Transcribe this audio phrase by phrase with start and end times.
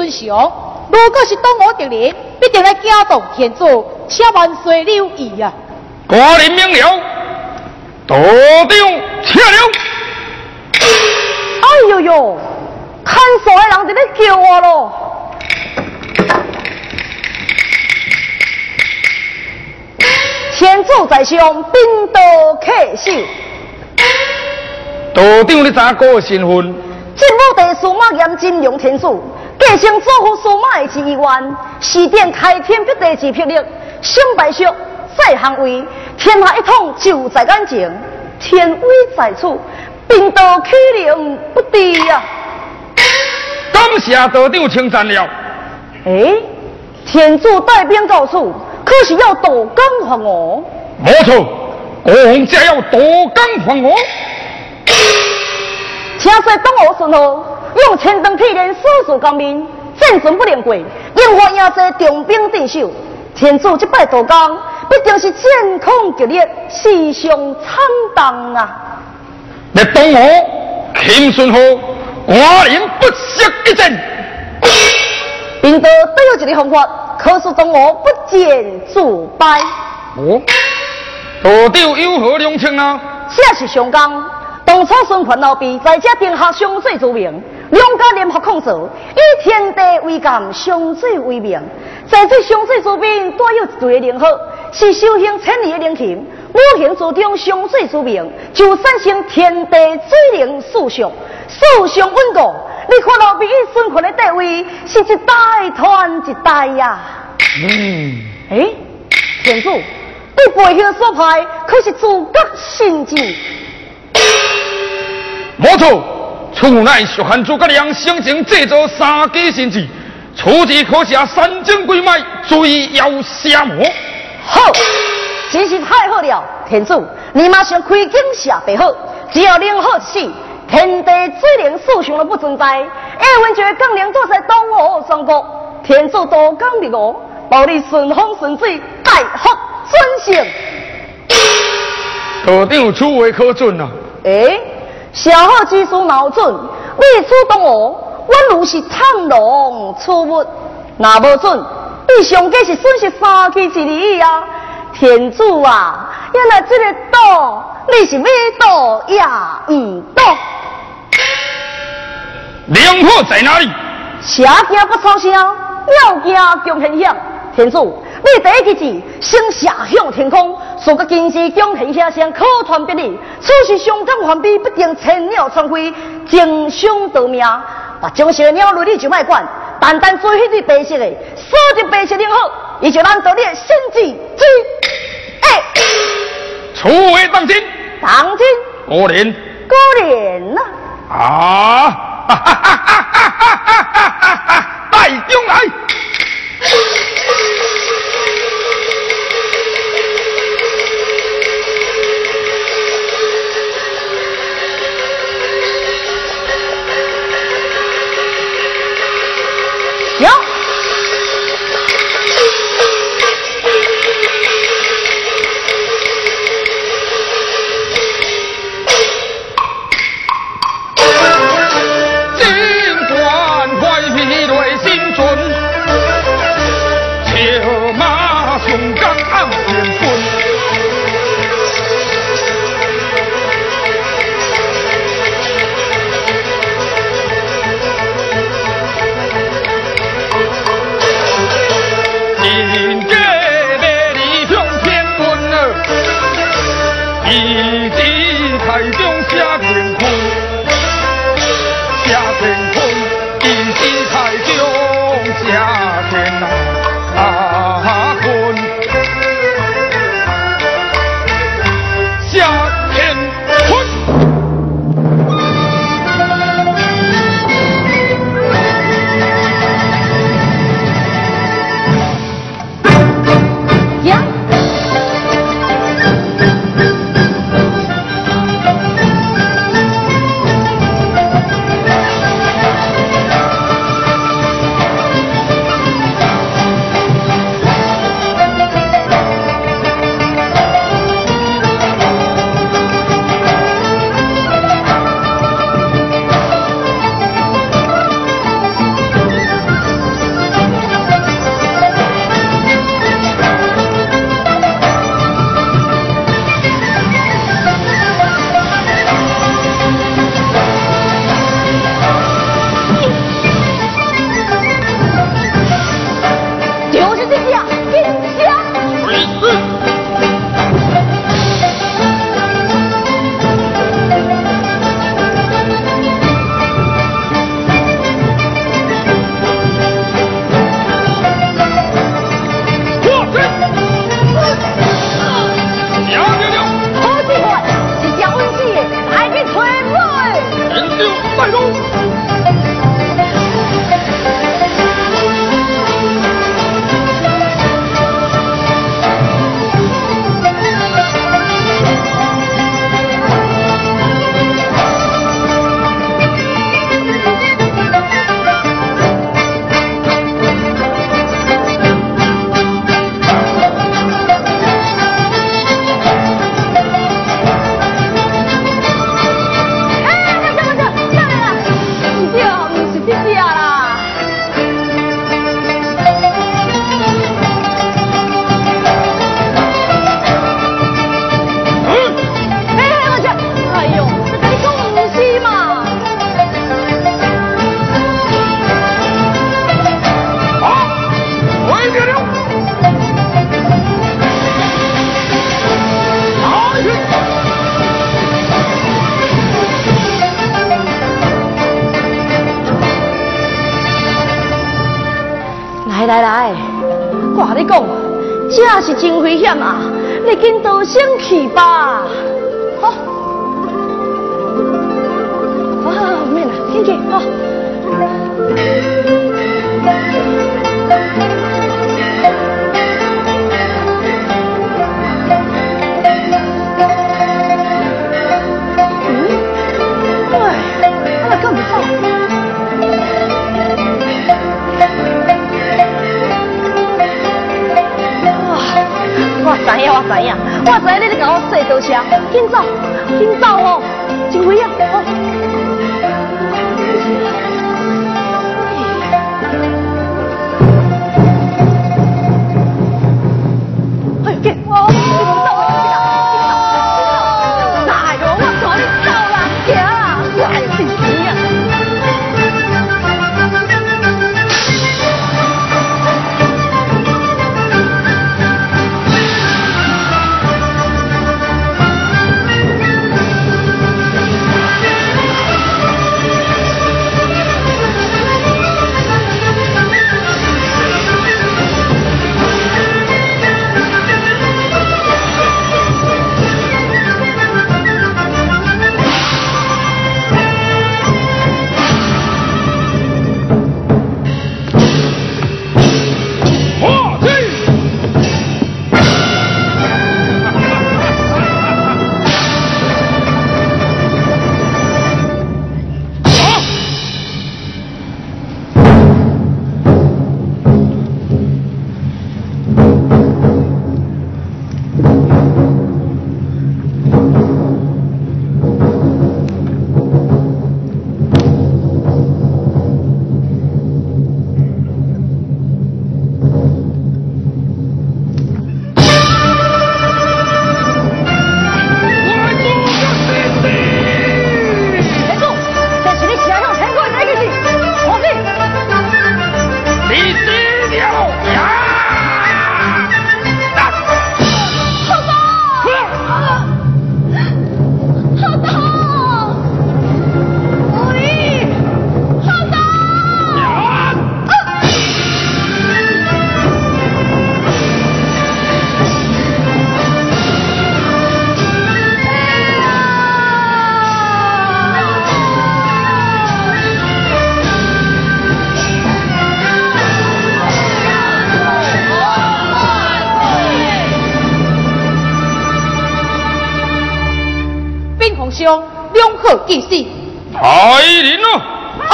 [0.00, 0.28] 孙雄，
[0.90, 5.52] 如果是东吴敌人，必定来惊动天主，千万岁留意呀！
[6.08, 6.98] 寡人明了，
[8.06, 8.66] 道长
[9.22, 9.58] 请了。
[11.60, 12.38] 哎呦呦，
[13.04, 14.90] 看守的人在那叫我喽！
[20.56, 23.12] 天主在上，兵多客少。
[25.12, 26.74] 道长，你咋个身份？
[27.16, 29.22] 进武地数码严金龙天主，
[29.60, 33.54] 继承祖父数码的志愿，四点开天辟地之霹雳，
[34.00, 34.64] 胜败术
[35.16, 35.84] 在行为，
[36.16, 38.02] 天下一统就在眼前，
[38.40, 39.56] 天威在此，
[40.08, 42.22] 兵道欺凌不敌呀！
[43.72, 45.28] 感谢道长称赞了。
[46.06, 46.34] 哎，
[47.06, 48.52] 天主带兵告诉，
[48.84, 50.64] 可是要夺江还我。
[51.04, 51.46] 没错，
[52.02, 53.94] 国王家要夺江还我。
[56.18, 57.44] 听说东吴顺后
[57.76, 59.66] 用千灯铁链四处高明，
[59.98, 62.90] 战阵不连过，烟花也在重兵镇守。
[63.34, 67.72] 天主这摆渡江，必定是战况激烈，死伤惨
[68.14, 68.76] 重啊！
[69.72, 70.16] 你东吴
[71.06, 71.58] 秦孙后，
[72.26, 73.90] 寡人不惜一战。
[75.62, 79.00] 兵多都有一个方法，可是东吴不见自
[79.38, 79.60] 败。
[80.16, 80.42] 哦，
[81.42, 83.00] 道长有何良策啊？
[83.34, 84.28] 这是上纲。
[84.64, 91.60] 当初孙权老毕在这定下上水之名，两家联合抗曹，以天地为鉴，湘水为名。
[92.08, 94.26] 在这湘水之滨，带有一对灵河，
[94.72, 96.26] 是修行千年的灵禽。
[96.52, 101.10] 五行之中，湘水之名，就产生天地水灵四象，
[101.48, 102.54] 四象稳固。
[102.88, 106.98] 你看老毕与孙权的地位，是一代传一代呀。
[107.62, 108.20] 嗯。
[108.50, 108.68] 哎，
[109.44, 113.36] 天主，你背后所派可是诸葛神迹。
[115.56, 116.02] 没错，
[116.54, 119.88] 此乃蜀汉诸葛亮生前制作三计神器，
[120.36, 123.82] 初级可下三江归脉，最要下魔。
[124.44, 124.60] 好，
[125.50, 128.94] 真是太好了，天主，你马上开弓下背后，
[129.32, 130.18] 只要领好死，
[130.68, 132.64] 天地之灵四雄都不存在。
[132.66, 139.48] 艾文觉更连坐在东吴三国，天主多讲的我，保你顺风顺水，大福
[139.88, 140.46] 尊幸。
[142.44, 143.88] 道长出位可准啊！
[144.24, 144.58] 哎。
[145.12, 150.46] 小好之书脑准，未出东吴，我如是探龙出没，
[150.98, 151.64] 那无准，
[152.18, 154.44] 你上计是损失三计之利呀！
[154.92, 158.24] 天主啊，原来这个赌，你是要
[158.60, 159.20] 赌也
[159.74, 160.22] 唔赌。
[162.66, 163.68] 灵火在哪里？
[164.22, 167.16] 车惊不吵声，鸟惊共现响。
[167.56, 170.56] 天主，你第一个字先下向天空。
[170.82, 175.92] 数个金丝将天下上可传别离，此时上天环比不定千鸟传飞，
[176.28, 177.44] 争相夺命。
[178.00, 179.46] 把将色鸟类你就卖管，
[179.78, 181.04] 单单做迄只白色的，
[181.36, 184.00] 锁定白色的好，伊就难得你的心智
[184.38, 184.44] 之
[185.42, 185.62] 哎。
[186.74, 187.62] 楚位当今，
[188.00, 188.46] 当今，
[188.86, 189.34] 果然，
[189.68, 190.62] 果然呐！
[191.10, 191.90] 啊！
[192.26, 194.64] 哈哈哈哈哈哈哈哈！
[194.92, 195.54] 带将来。
[195.56, 197.19] 来
[579.70, 579.88] 两可见死，
[580.52, 581.48] 太灵了！
[582.10, 582.12] 哦，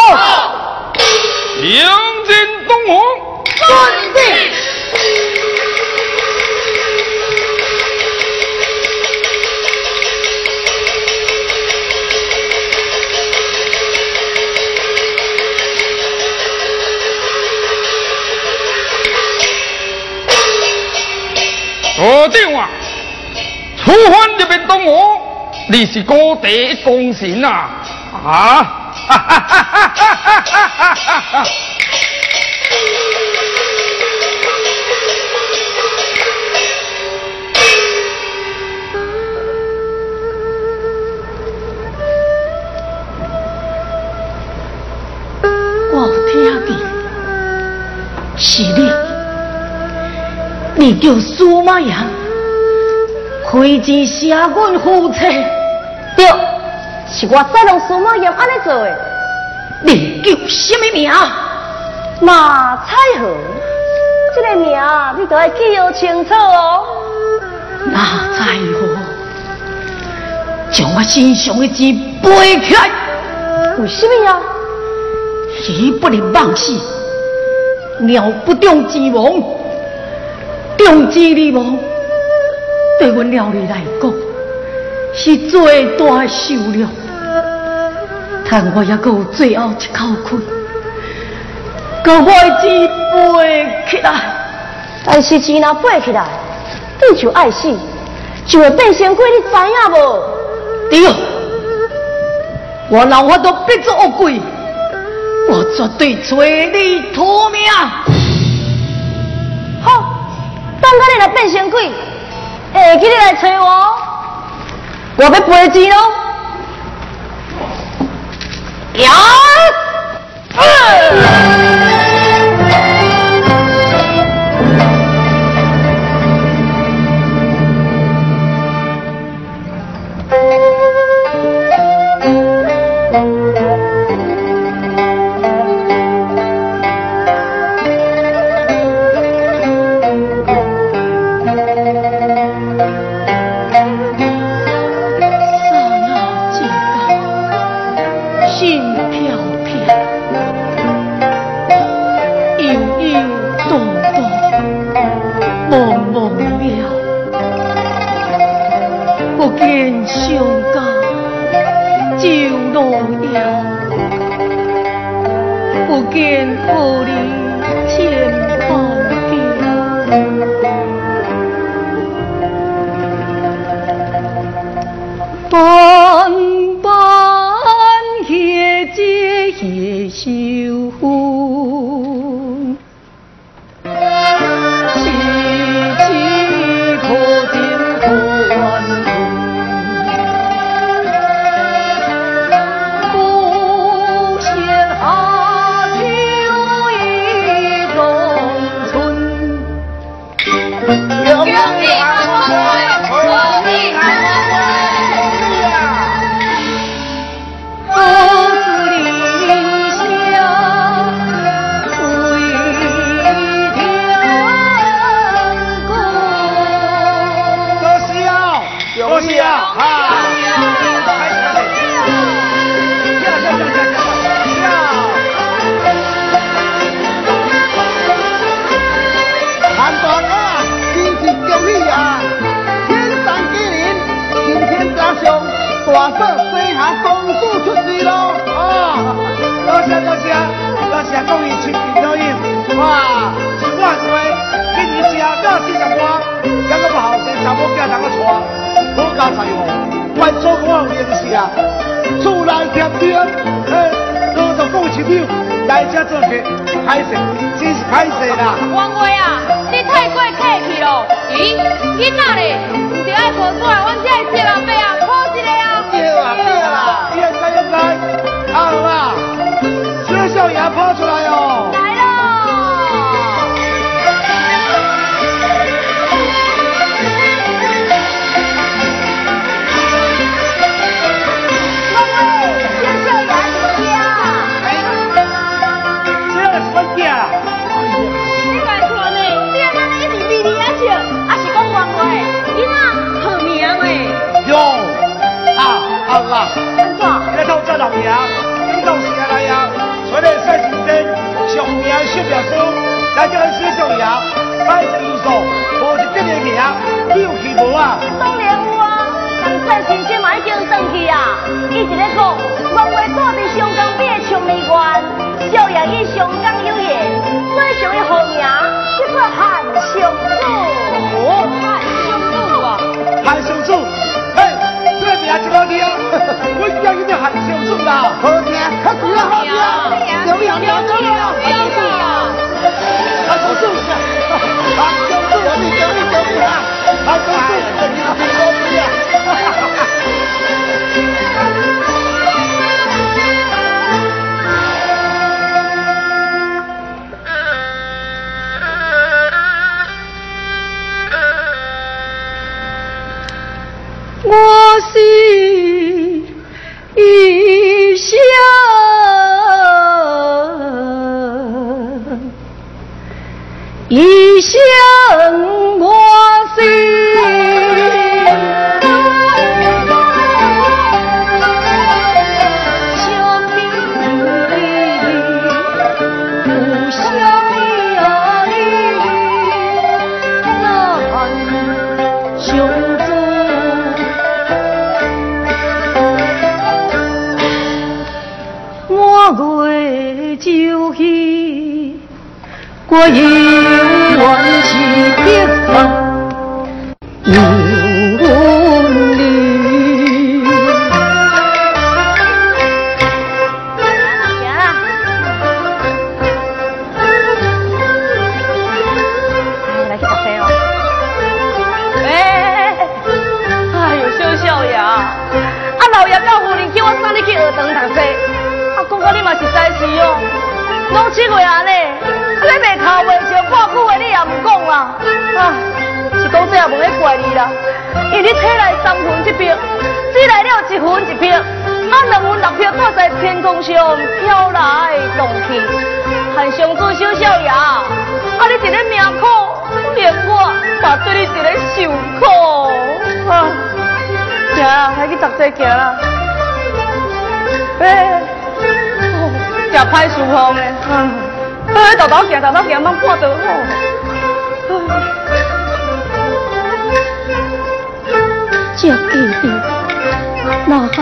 [1.63, 1.89] 两
[2.27, 2.37] 剑
[2.69, 3.01] 东皇，
[3.47, 3.69] 尊
[4.15, 4.21] 敬。
[21.99, 22.69] 我电话，
[23.83, 25.16] 出关这边东皇。
[25.69, 26.49] 你是高德
[26.85, 27.69] 公神啊！
[28.25, 28.93] 啊！
[45.93, 46.79] 我听见
[48.37, 48.91] 是你，
[50.77, 52.07] 你叫苏马阳，
[53.51, 55.19] 开钱下阮夫妻。
[56.17, 56.27] 对，
[57.11, 58.97] 是我再让苏茂炎安尼做的。
[59.83, 61.13] 你叫什么名？
[62.21, 63.29] 马彩虹。
[64.35, 64.79] 这个名
[65.19, 66.83] 你都要记要清楚哦。
[67.87, 68.01] 马
[68.37, 68.97] 彩虹，
[70.73, 72.91] 将我身上的钱背起来。
[73.79, 74.41] 为什么呀？
[75.69, 76.79] 鱼不能忘死，
[78.01, 79.43] 鸟不中之亡，
[80.77, 81.79] 中之利亡。
[82.99, 84.26] 对阮鸟儿来讲。
[85.17, 86.89] 是最大受了，
[88.49, 90.39] 但我也有最后一口气，
[92.05, 92.31] 可我
[92.61, 92.65] 只
[93.13, 94.13] 背起来。
[95.05, 96.27] 但是钱若背起来，
[97.11, 97.75] 你就爱死，
[98.47, 99.95] 就会变成鬼，你知影无？
[100.91, 101.01] 对，
[102.91, 104.41] 我老法都逼做恶鬼，
[105.49, 107.63] 我绝对找你托命。
[109.83, 110.15] 好，
[110.81, 111.91] 等下你来变成鬼，
[112.73, 113.67] 会记你来找我。
[115.17, 115.97] 我要赔钱喽！
[118.99, 119.11] 呀！
[120.57, 121.66] 啊
[165.89, 166.71] 不见故
[167.03, 167.11] 里
[167.89, 167.95] 千
[168.61, 168.69] 百
[170.11, 170.65] 遍，
[175.51, 175.55] 万
[176.81, 176.85] 般
[178.29, 178.33] 夜
[178.93, 180.86] 节夜修。
[242.77, 242.79] 应。
[242.79, 244.07] 哇，一万岁，
[244.77, 246.05] 今年是啊，到四十外，
[246.69, 248.21] 两个后生查某囝通个娶，
[248.97, 249.65] 好家财哦。
[250.17, 251.49] 万祖公有灵事啊，
[252.23, 253.17] 厝内添丁，
[253.69, 253.73] 嘿，
[254.35, 255.25] 多做公亲友
[255.69, 256.29] 来这做客，
[256.89, 257.17] 歹势，
[257.59, 258.57] 真是歹势啦。
[258.73, 259.41] 王爷啊，
[259.73, 261.05] 你太过客气了。
[261.33, 261.57] 咦，
[261.97, 265.85] 囡仔嘞，唔着爱抱出来，阮这个小阿伯啊，抱一个啊。
[265.93, 267.75] 对啊，对啦，应该应该，
[268.53, 269.13] 好啦，
[270.09, 271.76] 薛少爷跑出来哦。
[302.17, 302.51] 上名小表叔，
[303.15, 304.01] 来叫人谢少爷，
[304.67, 305.29] 拜神如数，
[305.83, 306.57] 无一个人名，
[307.23, 307.99] 有去无啊？
[308.19, 309.05] 当然有啊，
[309.45, 311.37] 但赛先生嘛已经登去啊。
[311.71, 312.35] 伊一咧讲，
[312.75, 314.67] 王位住伫香港边的长美园，
[315.53, 316.89] 少爷以香港有缘，
[317.53, 318.41] 所以上伊号名
[318.97, 320.33] 叫做汉相祖。
[321.61, 321.69] 汉
[322.09, 322.81] 相祖啊，
[323.27, 323.85] 汉相祖。
[324.83, 325.05] 名字
[325.53, 325.85] 好听，
[326.59, 328.09] 我一样一定喊相送啦。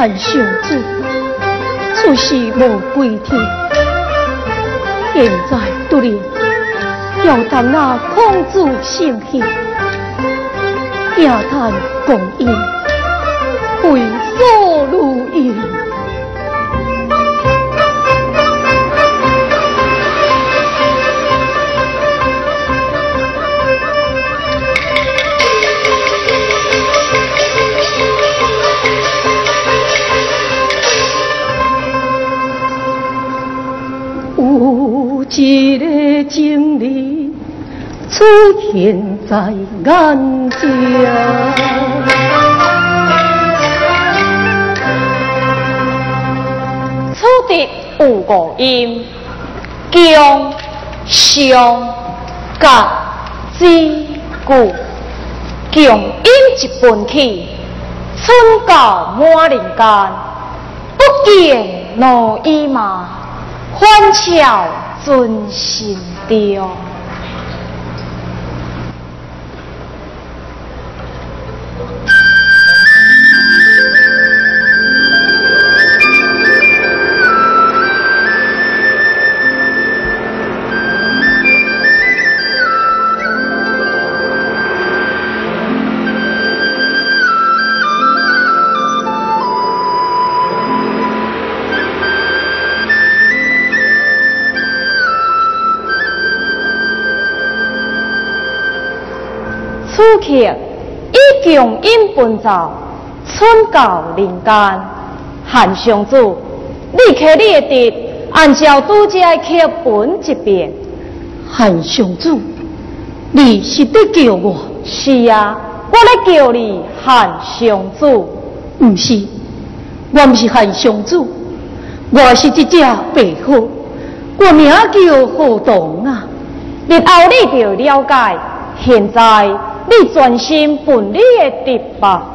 [0.06, 0.74] 但上主
[1.94, 3.40] 出世无归天，
[5.14, 5.56] 现在
[5.88, 6.12] 突然
[7.24, 9.40] 要谈那孔子圣贤，
[11.16, 11.72] 惊叹
[12.04, 12.46] 共因
[38.74, 38.82] 现
[39.30, 39.36] 在
[39.84, 40.58] 眼前，
[47.14, 47.68] 此地
[48.00, 49.06] 有五音，
[49.92, 50.52] 姜、
[51.06, 51.86] 香、
[52.58, 52.88] 甲、
[53.56, 53.64] 子、
[54.44, 54.52] 古，
[55.70, 56.10] 姜音
[56.60, 57.48] 一分起，
[58.16, 59.86] 春到满人间，
[60.98, 63.08] 不见老衣嘛，
[63.72, 64.64] 欢笑。
[65.04, 66.70] 尊心中。
[100.34, 100.56] 客
[101.12, 102.70] 以强音奔走，
[103.26, 104.80] 春到人间。
[105.46, 106.36] 韩上主，
[106.92, 107.94] 你开你的뜻
[108.32, 110.72] 按照拄则的课本一遍。
[111.48, 112.40] 韩上主，
[113.30, 114.56] 你是在叫我？
[114.84, 115.56] 是啊，
[115.92, 118.28] 我来叫你韩上主。
[118.78, 119.22] 不是，
[120.12, 121.28] 我不是韩上主，
[122.10, 122.80] 我是一只
[123.14, 123.70] 白虎，
[124.38, 126.26] 我名叫何东啊。
[126.88, 128.38] 日后你就了解。
[128.84, 129.48] 现在。
[129.86, 132.33] 你专心本你的地吧。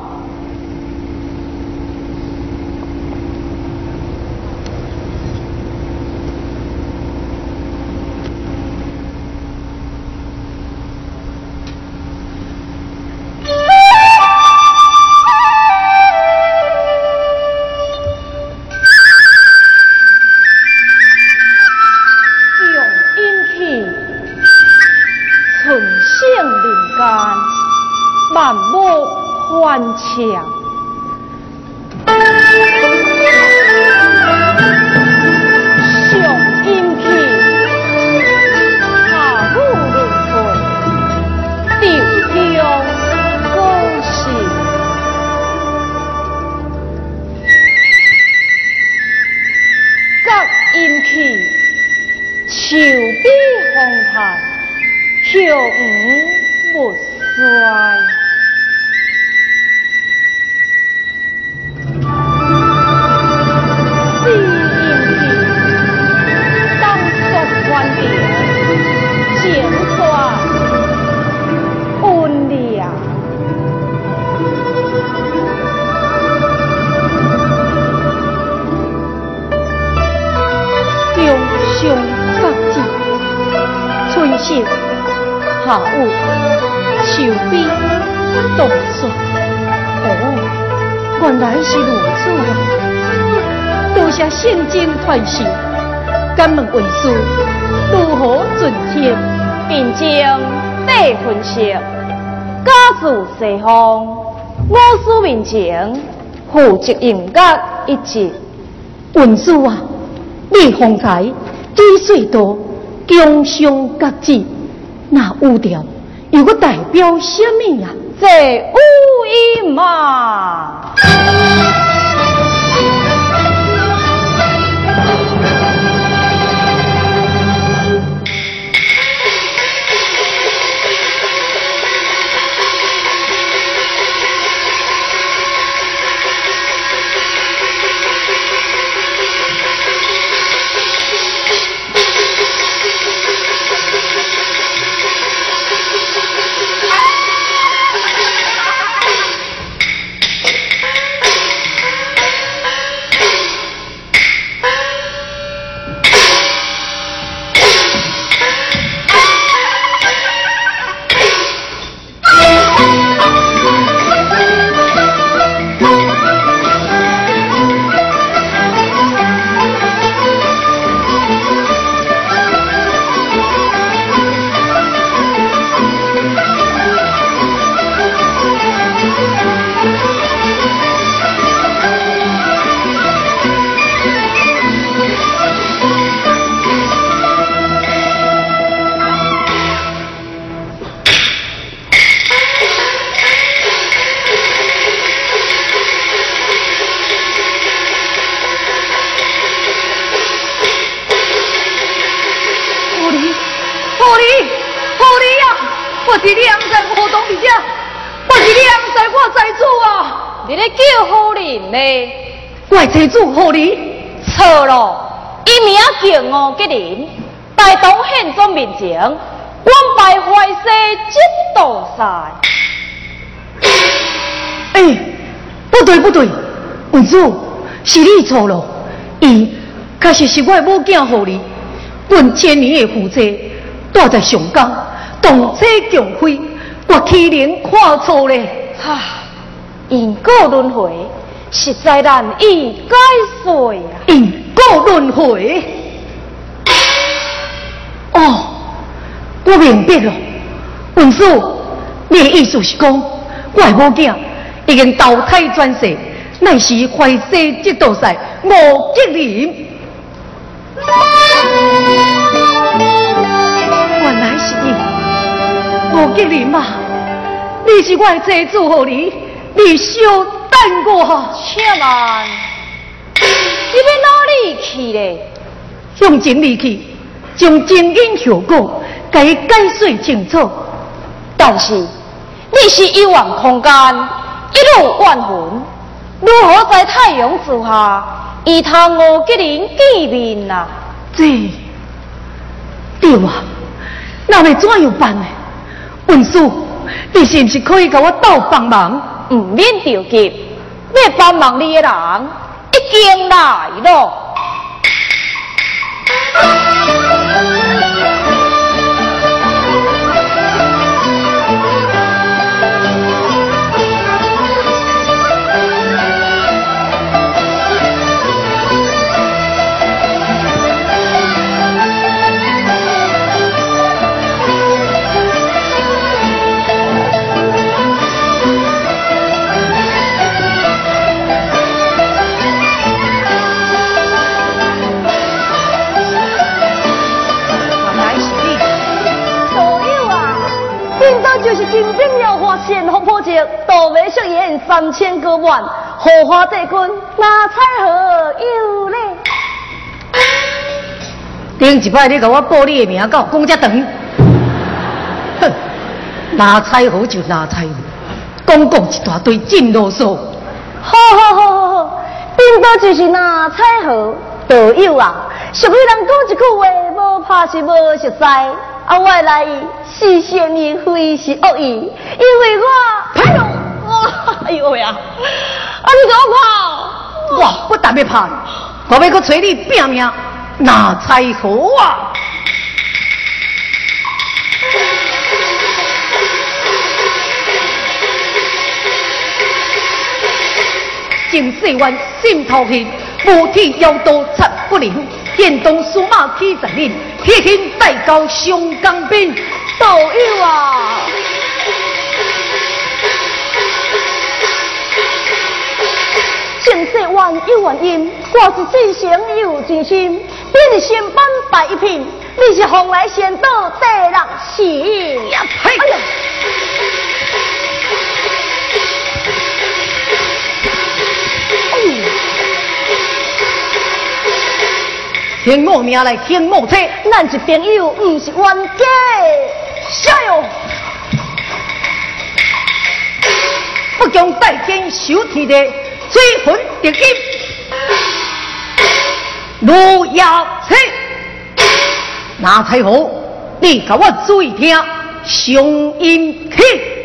[30.28, 30.44] 强。
[30.46, 30.59] 传
[96.40, 97.10] 敢问文书
[97.92, 99.14] 如何准天？
[99.68, 100.40] 并将
[100.88, 101.74] 得分析，
[102.64, 102.72] 家
[103.02, 104.08] 住西方，
[104.70, 106.02] 我师面前
[106.50, 108.32] 负责应该一节。
[109.16, 109.80] 文书啊，
[110.50, 111.24] 你方才
[111.76, 112.58] 几岁多，
[113.06, 114.42] 江上各职，
[115.10, 115.84] 那乌调
[116.32, 117.90] 又个代表什么呀？
[118.18, 120.59] 这乌衣嘛。
[212.90, 213.78] 我财主狐狸
[214.26, 214.98] 错了，
[215.46, 217.08] 伊名叫吴吉林，
[217.56, 220.56] 大东县中面前，官拜淮西
[221.12, 221.20] 节
[221.56, 222.02] 度使。
[224.74, 224.98] 哎，
[225.70, 226.28] 不对不对，
[226.92, 227.40] 文主
[227.84, 228.66] 是你错了，
[229.20, 229.54] 伊
[230.02, 231.38] 确实是我的母囝狐狸，
[232.08, 233.52] 阮千年的夫妻，
[233.94, 234.72] 住在上江，
[235.22, 236.42] 动车共飞，
[236.88, 238.74] 我岂能看错咧？
[238.82, 239.00] 哈，
[239.90, 240.92] 因果轮回。
[241.52, 242.96] 实在难以解
[243.44, 244.06] 释啊！
[244.08, 245.64] 因果轮回。
[248.14, 248.54] 哦，
[249.46, 250.14] 我明白了。
[250.96, 251.24] 文叔，
[252.10, 253.02] 你的意思是讲，
[253.54, 254.14] 我的母囝
[254.68, 255.98] 已经投胎转世，
[256.40, 258.50] 乃是淮西这道赛吴
[258.94, 259.68] 吉林。
[264.02, 264.74] 原来是你，
[265.96, 266.66] 吴吉林嘛，
[267.66, 269.12] 你是我的妻子，何你？
[269.56, 270.39] 你小。
[270.50, 272.28] 等我哈，且慢，
[273.16, 275.32] 你要哪里去嘞？
[276.00, 276.96] 用尽力气，
[277.36, 278.82] 将真因后果
[279.12, 280.50] 给解释清楚。
[281.36, 283.72] 但是你是一往空间，
[284.54, 285.38] 一路万魂，
[286.22, 288.04] 如何在太阳之下
[288.46, 290.66] 与他五吉人见面呐？
[291.16, 291.50] 这
[293.02, 293.44] 对啊，
[294.28, 295.26] 那要怎样办呢？
[296.08, 296.52] 文叔，
[297.14, 299.02] 你是不是可以给我倒帮忙？
[299.30, 300.50] 唔免着急。
[300.94, 301.92] 要帮忙你的人
[302.74, 304.29] 已经来了。
[344.70, 345.64] 三千个万，
[345.98, 346.78] 荷花帝君
[347.18, 348.98] 哪彩何有嘞？
[351.58, 353.72] 顶一摆你给我报你的名，告讲遮长，
[355.42, 355.52] 哼，
[356.34, 357.74] 哪彩何就哪彩何，
[358.46, 360.16] 讲讲一大堆真啰嗦。
[360.84, 362.02] 好好好好好，
[362.38, 364.14] 顶多就是哪彩何
[364.48, 365.16] 道友啊，
[365.52, 368.24] 俗语人讲一句话，无怕是无熟悉。
[368.86, 369.48] 啊，我来
[369.92, 372.64] 是善意，非是恶意，因为我，
[374.50, 376.42] 哎呦，哇，哎呦呀，啊，你给我跑！
[377.38, 378.28] 我不但要怕，
[378.88, 380.12] 我要去找你拼命，
[380.58, 382.12] 那才好啊！
[391.30, 392.88] 金水湾心头恨，
[393.28, 395.08] 无体妖刀插不灵。
[395.38, 396.92] 电动数码七十年，
[397.24, 399.32] 铁天带高上钢兵，
[399.78, 401.02] 道友啊！
[406.70, 409.10] 千世万有原因，我是真心
[409.42, 410.22] 有真心，
[410.54, 414.14] 变仙班败一片，你是红来仙道得人
[414.56, 415.44] 喜呀！
[415.64, 415.98] 哎呀！
[425.44, 426.78] 听我命来，听我车，
[427.12, 428.44] 咱是朋友，不是冤
[428.78, 428.86] 家。
[430.04, 430.44] 加油！
[433.98, 435.74] 不将代天修天的
[436.12, 437.02] 追魂的金，
[439.62, 440.76] 路要车，
[442.38, 442.90] 那才好。
[443.62, 444.78] 你给我注意听，
[445.26, 446.99] 雄鹰去。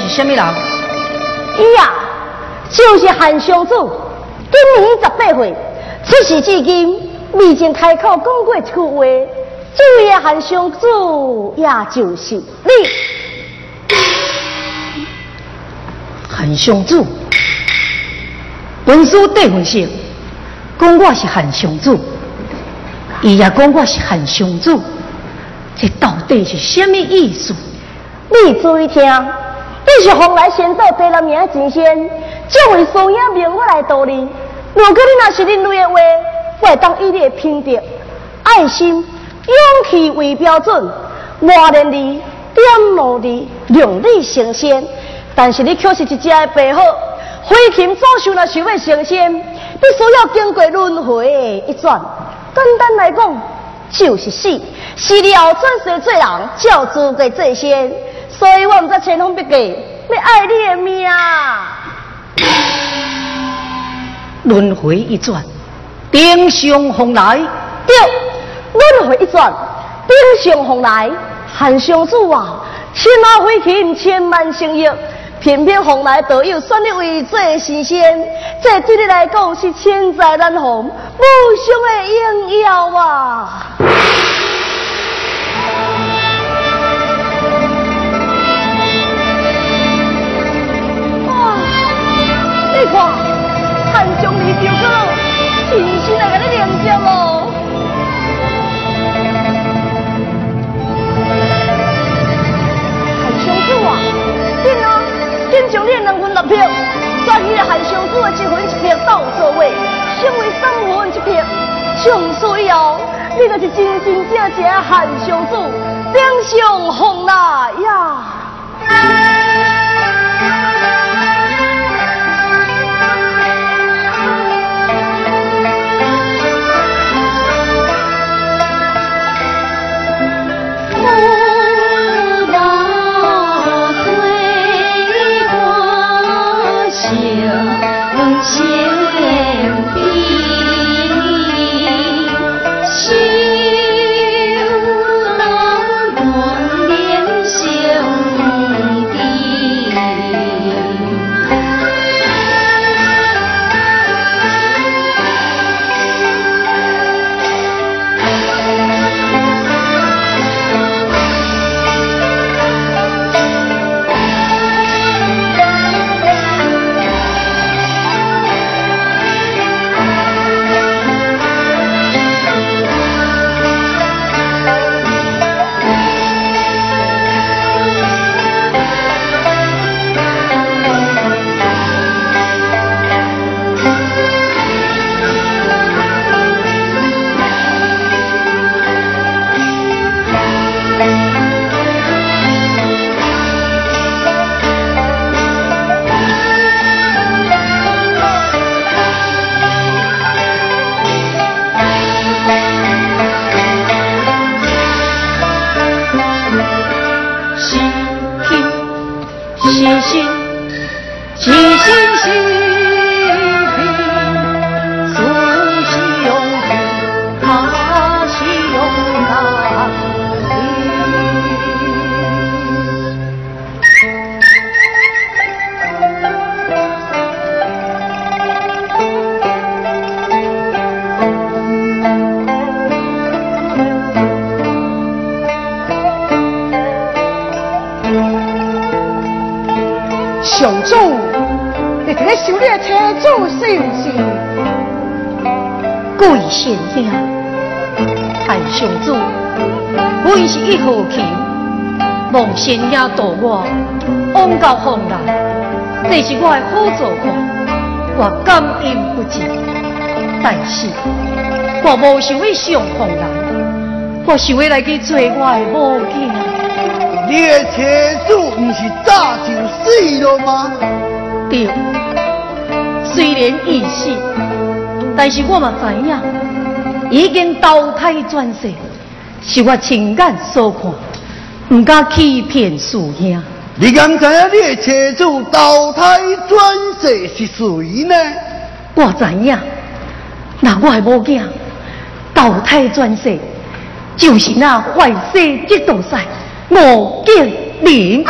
[0.00, 0.44] 是什么人？
[1.58, 1.92] 伊呀，
[2.70, 3.74] 就是韩湘子。
[4.50, 5.54] 今年十八岁，
[6.04, 6.98] 出世至今
[7.32, 9.04] 未曾开口讲过一句话。
[9.72, 10.78] 主位韩湘子，
[11.56, 12.70] 也就是你。
[16.28, 17.04] 韩湘子，
[18.86, 19.86] 文书对文书，
[20.78, 21.96] 讲我是韩湘子，
[23.22, 24.76] 伊也讲我是韩湘子，
[25.76, 27.54] 这到底是什么意思？
[28.30, 29.04] 你注意听，
[29.98, 32.10] 你是红来先到第六名真仙，
[32.48, 34.28] 这位苏雅命我来道理。
[34.74, 35.94] 如果你若是另类的话，
[36.60, 37.76] 我会当以你的品德、
[38.44, 40.88] 爱心、勇气为标准，
[41.40, 42.22] 磨练你、
[42.54, 44.86] 点磨你，让你成仙。
[45.34, 46.80] 但是你却是一只的白鹤，
[47.48, 52.00] 飞禽走兽若想要成仙，必须要经过轮回的一转。
[52.54, 53.42] 简单来讲，
[53.90, 54.60] 就是死，
[54.96, 57.92] 死了转世做人，叫资格做仙。
[58.40, 59.76] 所以我唔知千方百计
[60.08, 61.06] 要爱你的命。
[64.44, 65.44] 轮回一转，
[66.10, 67.38] 冰上风来。
[67.86, 67.94] 对，
[68.72, 69.52] 轮回一转，
[70.08, 71.10] 冰上风来。
[71.54, 72.62] 韩相主啊，
[72.94, 74.90] 千马飞禽，千万生育，
[75.38, 78.26] 偏偏风来都有选你为最神仙，
[78.62, 81.90] 这对你来讲是千载难逢、无上的
[82.32, 83.66] 荣耀啊！
[92.80, 92.96] 你看，
[93.92, 94.84] 汉将你表哥，
[95.68, 97.06] 亲身来给你领接喽。
[103.20, 103.88] 汉相子啊，
[104.64, 104.88] 紧啊，
[105.50, 106.56] 紧将你两分六票，
[107.26, 109.72] 转去汉相子的一分一票到座位，
[110.22, 111.44] 成为三分一票。
[112.02, 112.98] 从此以后，
[113.38, 115.54] 你就是真真正正汉相子，
[116.14, 117.34] 顶上红来
[117.84, 118.16] 呀！
[138.42, 138.79] 仙
[253.00, 253.64] 也渡我，
[254.34, 255.16] 往到风来，
[256.10, 257.24] 这是我的好做法，
[258.18, 258.84] 我感恩
[259.14, 259.48] 不尽。
[260.42, 260.86] 但是，
[261.82, 263.24] 我无想要上风来，
[264.26, 266.30] 我想要来去做我的母亲。
[267.26, 267.82] 你的妻
[268.26, 269.48] 子不是早就
[269.80, 270.70] 死了吗？
[271.48, 271.70] 对，
[273.02, 274.10] 虽然已死，
[275.16, 276.20] 但是我嘛知影，
[277.10, 278.70] 已经投胎转世，
[279.40, 280.92] 是我亲眼所看。
[281.70, 283.42] 唔敢欺骗师兄。
[283.76, 286.58] 你敢知影你的车主投胎转
[287.00, 288.14] 世是谁呢？
[288.94, 289.56] 我知影，
[290.58, 291.40] 那我的母囝
[292.34, 293.38] 投胎转世
[294.16, 296.24] 就是那坏世这道赛，
[296.68, 297.52] 莫见
[297.82, 298.24] 灵。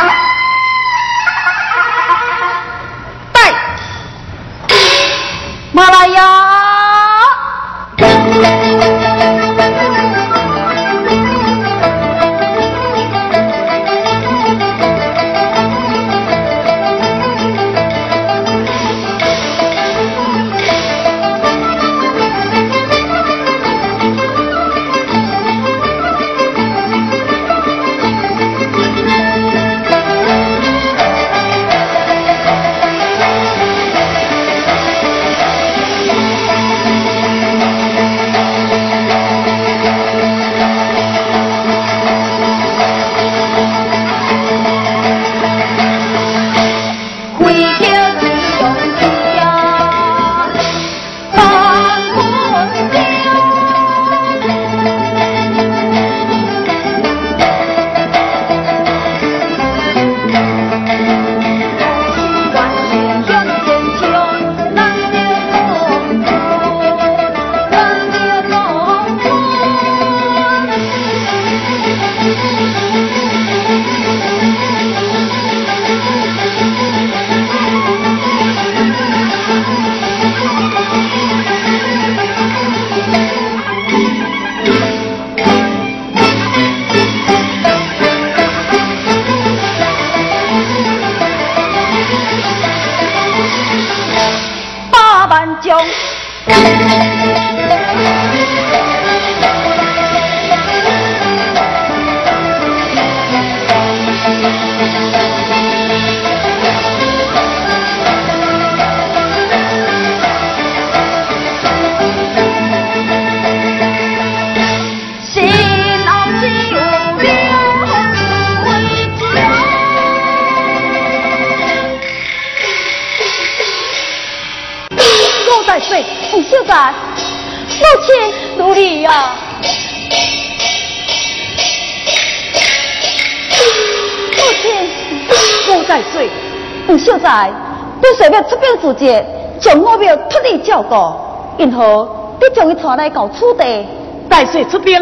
[141.59, 142.09] 因何
[142.41, 143.87] 你将伊带来到此地？
[144.29, 144.97] 大水出兵，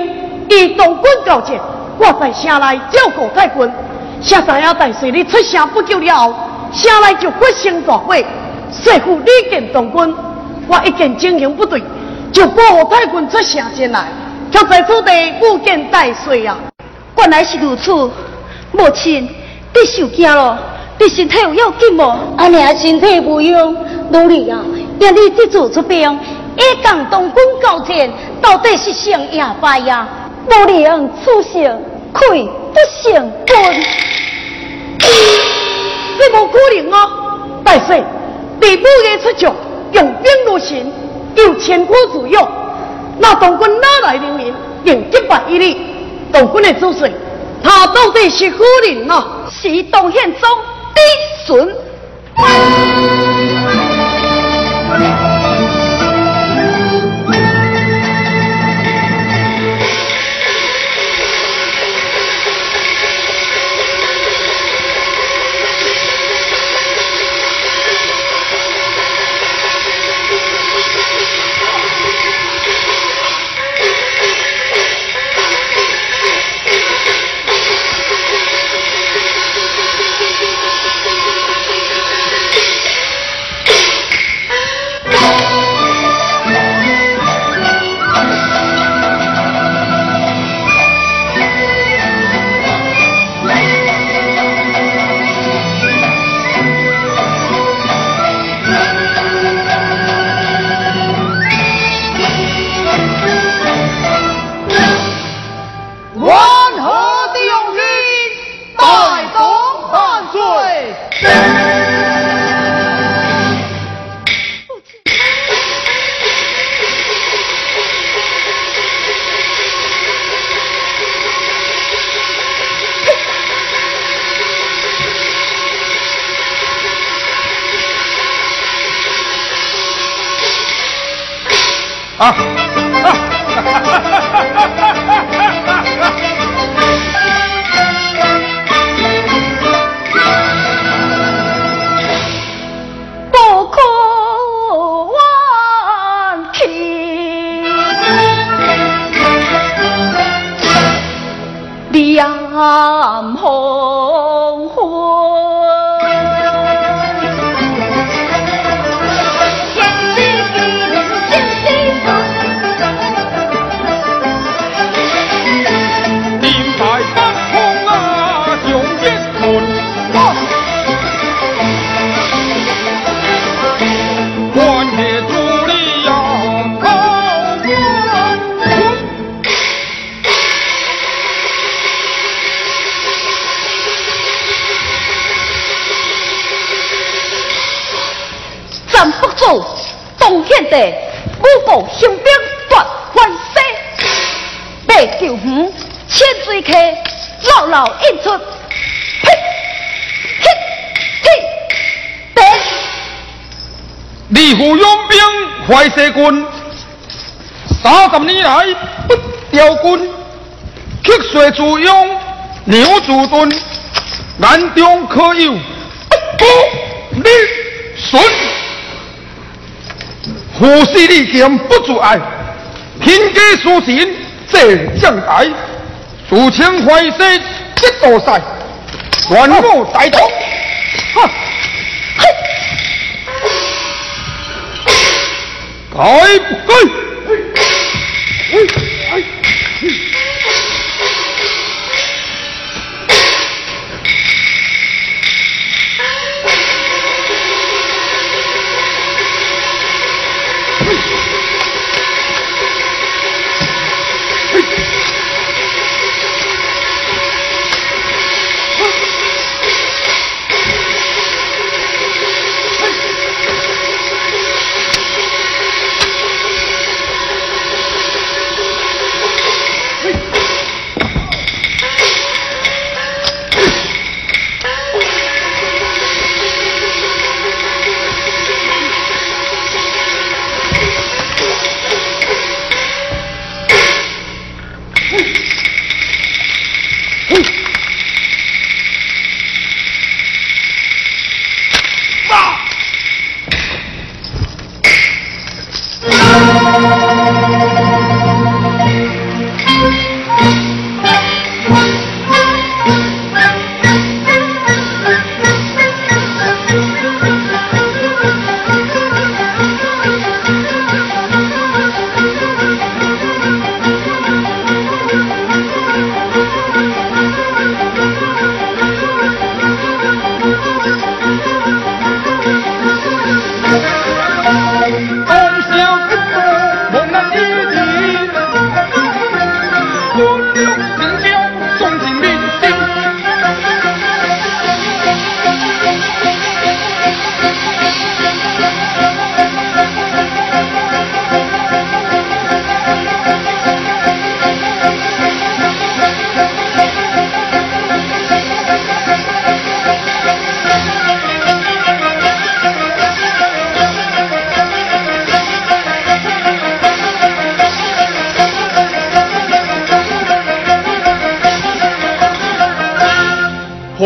[0.48, 1.60] 以东军告捷，
[1.98, 3.70] 我在城内照顾太君。
[4.20, 6.34] 现在啊，大水你出城不久了后，
[6.72, 8.14] 城内就发生大火，
[8.72, 10.14] 师傅李见东军。
[10.66, 11.82] 我一见情形不对，
[12.32, 14.08] 就保护太君出城前来，
[14.50, 15.12] 却在此地
[15.42, 16.58] 误见大水啊！
[17.16, 17.92] 原来是如此，
[18.72, 20.58] 母亲，你受惊了，
[20.98, 22.02] 你身体有要紧无？
[22.36, 23.76] 阿娘身体无恙，
[24.10, 24.60] 努力啊！
[24.98, 26.18] 要你这次出兵，
[26.56, 28.10] 一讲东军交战，
[28.42, 30.06] 到底是胜也败呀？
[30.48, 31.82] 不能出胜，
[32.12, 33.82] 亏不胜 quân。
[36.18, 37.10] 这无可能啊！
[37.62, 38.02] 大水，
[38.60, 39.54] 你不该出将。
[39.92, 40.92] 用兵如神，
[41.36, 42.48] 有千古之勇。
[43.18, 44.52] 那东军哪来人民
[44.84, 45.76] 用击败一哩？
[46.32, 47.10] 东军的主帅，
[47.62, 49.24] 他到底是何人呢？
[49.50, 50.48] 是东宪宗
[50.94, 51.00] 嫡
[51.46, 51.76] 孙。
[205.78, 206.46] 淮西军
[207.80, 208.66] 三十年来
[209.06, 209.14] 不
[209.48, 210.10] 调军，
[211.04, 212.08] 曲水自用，
[212.64, 213.48] 牛自盾，
[214.40, 216.44] 眼中可有不
[217.12, 217.22] 逆
[217.96, 218.20] 顺？
[220.58, 222.18] 胡氏利剑不足爱，
[223.00, 224.16] 天机书信
[224.50, 225.46] 这将台，
[226.28, 228.42] 自称淮西一道赛，
[229.30, 230.28] 万我带头。
[235.98, 236.98] 该不该？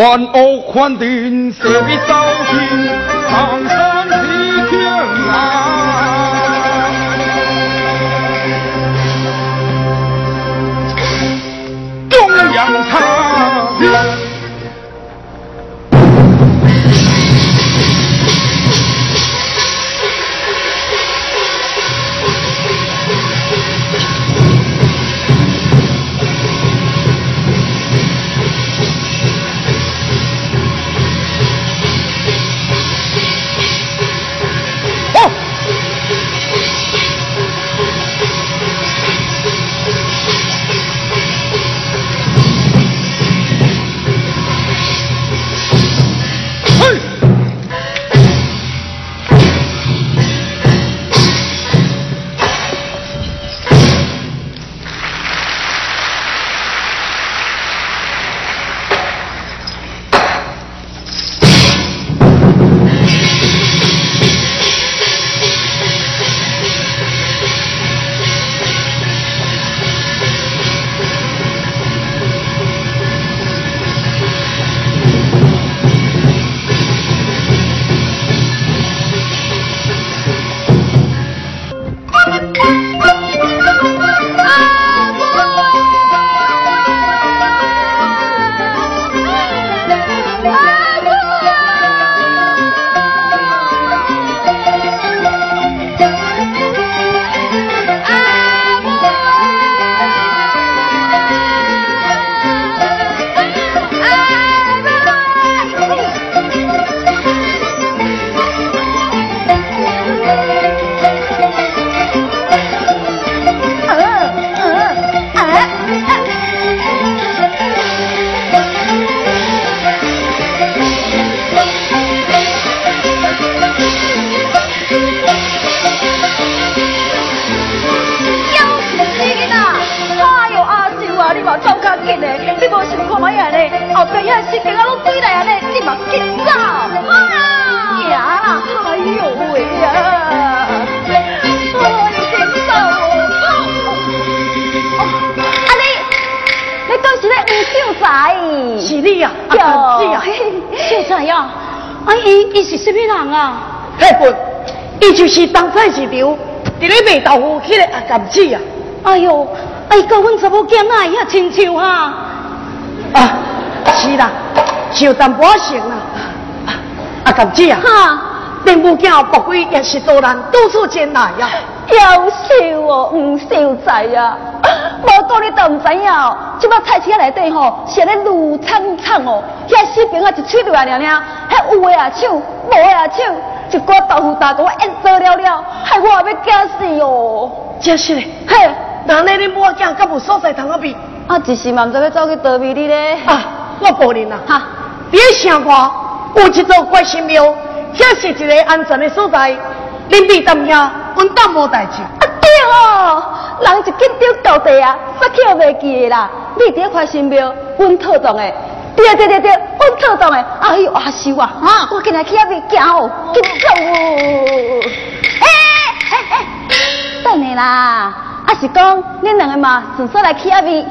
[0.03, 2.92] 万恶宽定，设备扫平，
[155.15, 156.37] 就是当菜市场，伫
[156.81, 158.61] 咧卖豆腐迄个阿甘子啊！
[159.03, 159.47] 哎呦，
[159.89, 162.15] 哎，甲阮查某囝仔遐亲像哈！
[163.13, 163.35] 啊，
[163.95, 164.31] 是啦，
[165.01, 165.97] 有淡薄像啦。
[167.25, 168.19] 阿甘子啊，哈，
[168.65, 171.49] 恁母囝不贵也是多人到处艰难呀。
[171.89, 174.39] 夭寿哦，唔秀才啊！
[175.03, 181.23] 无讲你都唔知影哦，即摆菜市内底吼，是咧路苍苍哦，遐四边啊一吹落来了了，
[181.53, 183.19] 遐有诶啊抢，无诶啊抢。
[183.71, 187.51] 一锅豆腐大给我腌做了了，害我要惊死哦！
[187.81, 188.71] 真是嘞，嘿，
[189.07, 190.95] 那那你母囝敢有所在通啊比？
[191.27, 193.19] 啊，一时嘛毋知要走去倒位哩咧。
[193.27, 193.43] 啊，
[193.81, 194.63] 我报认啦，哈，
[195.11, 195.91] 别想我，
[196.37, 197.45] 有一座关心庙，
[197.95, 199.57] 遐是一个安全的所在。
[200.11, 202.03] 恁别担遐，阮当无代志。
[202.03, 203.23] 啊对哦，
[203.61, 206.29] 人一紧张到地啊，煞去袂记啦。
[206.57, 208.43] 你伫块新庙，阮特动的。
[208.97, 210.45] 对对对对，我做动诶！
[210.61, 213.81] 哎呦阿秀啊，啊，我今日去那边行哦，紧走哦！
[215.41, 215.47] 哎
[216.11, 216.45] 哎哎，
[217.25, 218.13] 等你啦！
[218.47, 220.85] 阿是讲恁两个嘛，顺势来去那边。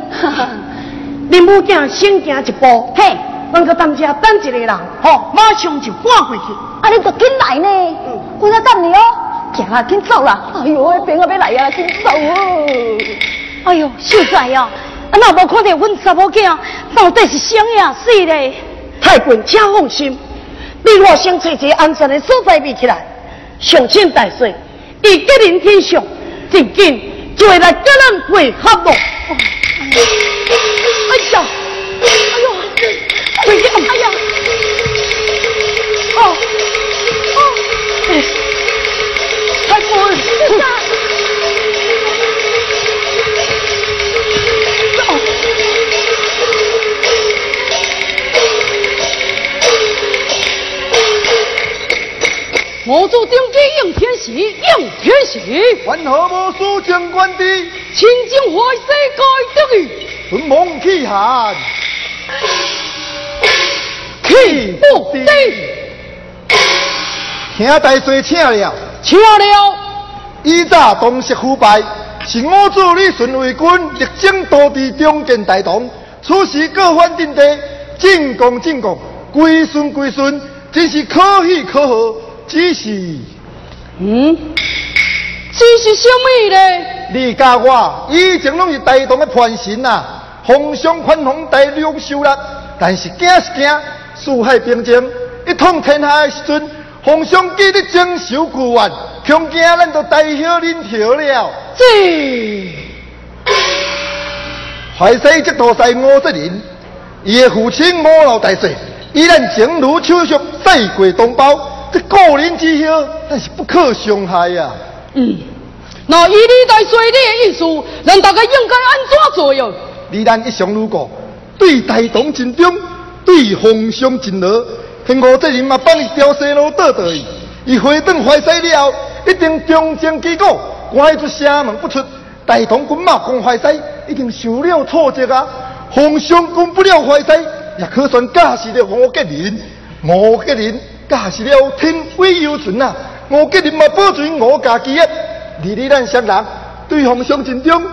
[1.29, 3.15] 恁母囝先行一步，嘿，
[3.53, 4.69] 阮个当家等一个人，
[5.03, 6.53] 吼，马上就赶回去。
[6.81, 7.97] 啊，恁就紧来呢，
[8.39, 8.99] 我在等你哦。
[9.53, 10.39] 行啦，紧走啦！
[10.55, 12.97] 哎呦，那边要来啊，紧走哦！
[13.65, 14.67] 哎呦，秀才呀！
[15.11, 16.57] 啊，那无看到阮查某囝
[16.95, 18.53] 到底是啥呀死嘞？
[19.01, 20.17] 太君，请放心，
[20.83, 23.05] 你我先找一个安全的所在避起来。
[23.59, 24.55] 上天大水，
[25.03, 26.03] 伊吉人天上，
[26.51, 28.91] 真紧就会来跟咱会合咯。
[28.91, 28.95] 哎
[31.31, 31.43] 呀，
[32.01, 32.07] 哎
[32.43, 32.45] 呦，
[33.47, 34.09] 哎呀，
[53.21, 55.39] 我做顶基应天喜，应天喜。
[55.85, 57.45] 为何无书将官的？
[57.93, 58.81] 清净坏世
[59.15, 59.21] 界
[59.55, 61.55] 得意，存亡气寒，
[64.23, 65.19] 气不得。
[67.55, 69.77] 听大帅请了，请了。
[70.41, 71.79] 以早东石腐败，
[72.25, 73.67] 是我主李顺为军，
[73.99, 75.87] 力争多地中建大同。
[76.23, 77.59] 此时各藩定地，
[77.99, 78.97] 进攻进攻，
[79.31, 80.41] 归顺归顺，
[80.71, 82.15] 真是可喜可贺。
[82.51, 82.89] 只是，
[83.99, 84.37] 嗯，
[85.53, 86.85] 只是什么呢？
[87.13, 90.03] 你甲我以前拢是大同的传神呐，
[90.43, 92.37] 皇上宽宏大量收纳，
[92.77, 93.79] 但是惊是惊，
[94.15, 95.01] 四海平静，
[95.47, 96.69] 一统天下的时阵，
[97.01, 98.91] 皇上记得征收旧怨，
[99.25, 101.51] 恐惊咱都大晓恁条了。
[101.77, 102.75] 这，
[104.99, 106.61] 淮西这大帅吴泽林，
[107.23, 108.75] 伊的父亲五老大岁，
[109.13, 111.77] 依然情如手足，赛过同胞。
[111.91, 114.71] 这个人之孝，但是不可伤害呀。
[115.13, 115.37] 嗯，
[116.07, 117.65] 那以你在说你的意思，
[118.05, 119.73] 咱大家应该安怎做哟？
[120.09, 121.09] 你咱一向如故，
[121.57, 122.73] 对大同尽忠，
[123.25, 124.65] 对皇上尽乐。
[125.05, 127.23] 天我这人嘛，放伊调西路倒倒去，
[127.65, 128.93] 伊回转淮西了后，
[129.27, 130.59] 一定忠贞基果，
[130.93, 131.99] 关出城门不出。
[132.45, 133.63] 大同军马攻淮西，
[134.07, 135.47] 一定受了挫折啊！
[135.89, 137.27] 皇上攻不了淮西，
[137.79, 139.59] 也可算驾驶了吴吉林，
[140.03, 140.79] 吴吉林。
[141.11, 142.95] 驾是了天威犹存啊！
[143.27, 145.05] 我吉林嘛保存我家基业，
[145.61, 146.45] 离离咱乡人
[146.87, 147.83] 对方相尽忠，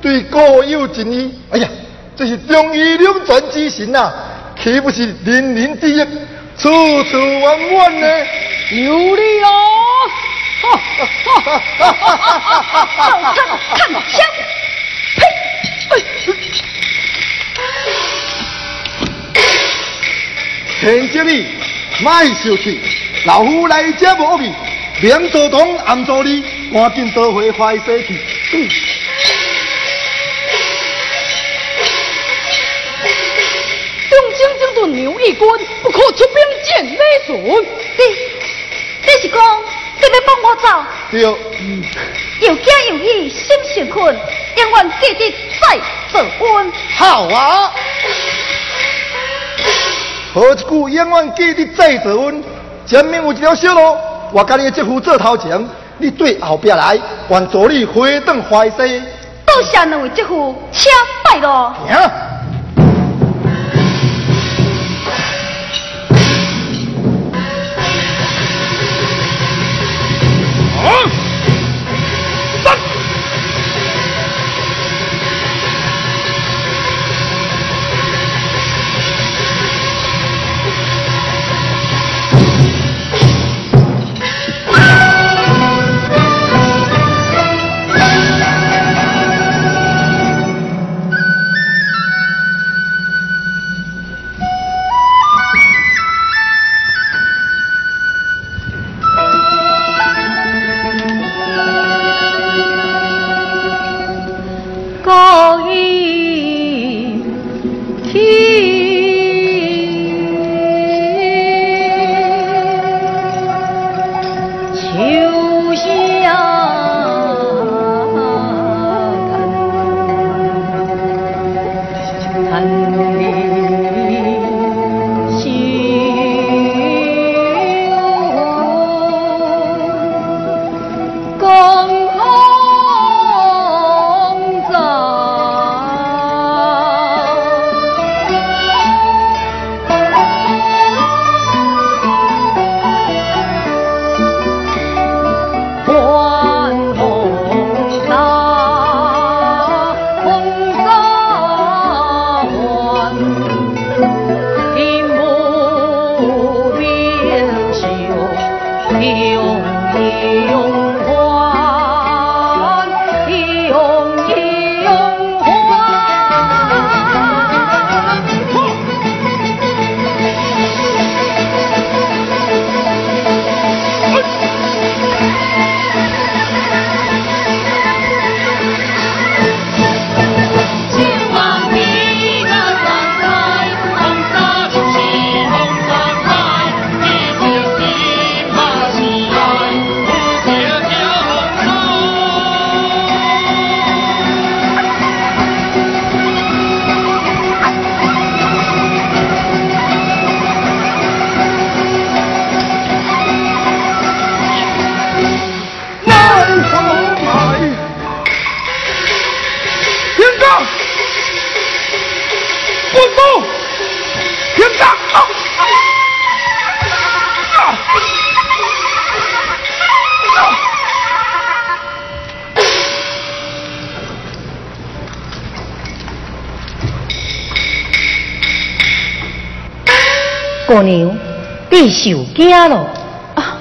[0.00, 1.38] 对国有尽义。
[1.50, 1.68] 哎呀，
[2.16, 4.10] 这是忠义两全之神啊，
[4.58, 6.02] 岂不是人人第一，
[6.56, 8.06] 处处万万呢？
[8.70, 9.50] 有理哦！
[10.62, 11.04] 哈哈
[11.44, 11.58] 哈
[11.92, 13.34] 哈哈哈！
[13.76, 14.24] 看枪！
[15.18, 15.20] 呸！
[20.80, 21.46] 田经理。
[22.02, 22.80] 卖小气，
[23.26, 24.52] 老夫来者无味，
[25.00, 26.42] 明做东暗做里，
[26.72, 28.20] 赶紧倒回淮西去。
[34.10, 35.38] 东京整顿牛一军，
[35.82, 36.34] 不可出兵
[36.64, 37.38] 见李顺。
[37.38, 38.02] 你，
[39.02, 39.38] 你是讲
[40.00, 40.66] 你要放我走？
[41.12, 41.22] 对。
[42.40, 44.12] 又惊又喜，心神困，
[44.56, 45.78] 永远记得再
[46.10, 46.72] 做官。
[46.96, 47.72] 好啊。
[50.34, 52.42] 好一句，永远记得载着阮。
[52.86, 53.94] 前面有一条小路，
[54.32, 55.62] 我甲你的姐夫做头前，
[55.98, 59.02] 你对后边来，愿助你回转怀西。
[59.44, 60.90] 多谢两位姐夫，请
[61.22, 61.74] 拜咯。
[230.72, 231.14] 姑娘，
[231.68, 232.76] 你受惊了？
[233.34, 233.58] 啊，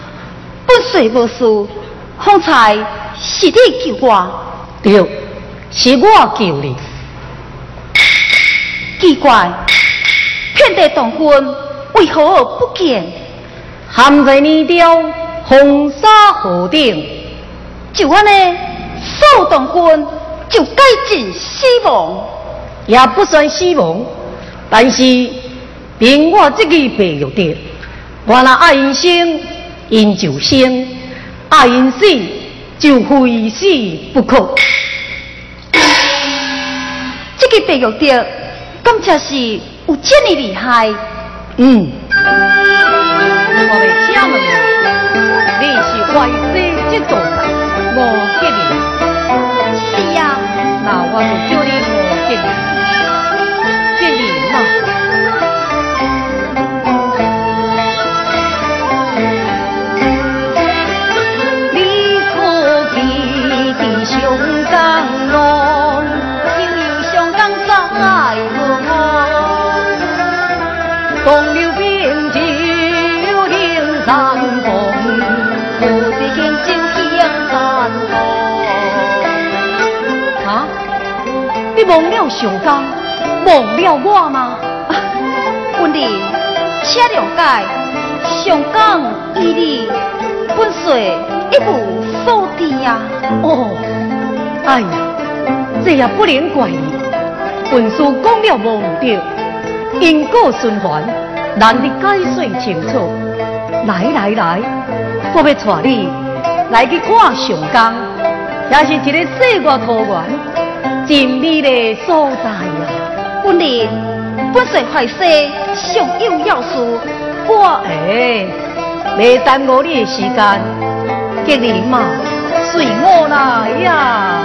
[0.65, 1.67] 不睡无事，
[2.17, 2.73] 方才
[3.19, 3.51] 是你
[3.83, 4.31] 救我。
[4.81, 4.93] 对，
[5.71, 6.73] 是我救你。
[9.01, 9.51] 奇怪，
[10.55, 11.53] 遍地动昏，
[11.95, 13.05] 为何不见？
[13.89, 15.03] 含在泥雕
[15.43, 17.05] 红沙河顶，
[17.91, 18.57] 就安尼，
[19.35, 20.07] 手动昏
[20.47, 22.23] 就该尽死亡，
[22.85, 23.99] 也不算死亡，
[24.69, 25.03] 但是
[26.01, 27.55] 凭我这个白玉蝶，
[28.25, 29.39] 我那爱因生，
[29.87, 30.83] 因就生；
[31.47, 31.99] 爱因死，
[32.79, 33.67] 就非死
[34.11, 34.55] 不可。
[37.37, 38.25] 这个白玉蝶，
[38.81, 39.35] 敢才是
[39.85, 40.91] 有这么厉害？
[41.57, 41.91] 嗯。
[43.53, 44.49] 我为请问你，
[45.61, 46.19] 你是外
[46.51, 46.57] 星
[46.89, 47.37] 这座山
[47.93, 47.97] 五
[48.39, 48.59] 吉人？
[49.77, 49.85] 是
[50.15, 50.19] 呀。
[50.83, 51.95] 那我就叫你五
[52.27, 52.43] 吉人。
[54.51, 54.90] 忘了
[82.31, 82.81] 上江，
[83.45, 84.57] 忘了我吗？
[85.81, 86.07] 文丽，
[86.83, 87.41] 请了解，
[88.43, 89.01] 上江
[89.35, 89.89] 伊离
[90.57, 91.17] 本岁
[91.51, 92.97] 一无所知呀。
[93.43, 93.75] 哦，
[94.65, 94.87] 哎呀，
[95.83, 96.79] 这也不能怪你。
[97.69, 99.19] 本书讲了无唔对，
[99.99, 101.03] 因果循环，
[101.57, 103.11] 难得解释清楚。
[103.85, 104.61] 来来来，
[105.33, 106.09] 我要带你
[106.71, 107.93] 来去看上江，
[108.71, 110.60] 也是一个世外桃源。
[111.11, 113.43] 神秘的所在呀！
[113.43, 113.85] 本人
[114.53, 115.15] 不是坏事，
[115.75, 116.69] 上有要事，
[117.49, 118.47] 我哎，
[119.17, 120.61] 没耽误你的时间，
[121.45, 122.05] 给你嘛，
[122.71, 124.43] 随我来呀！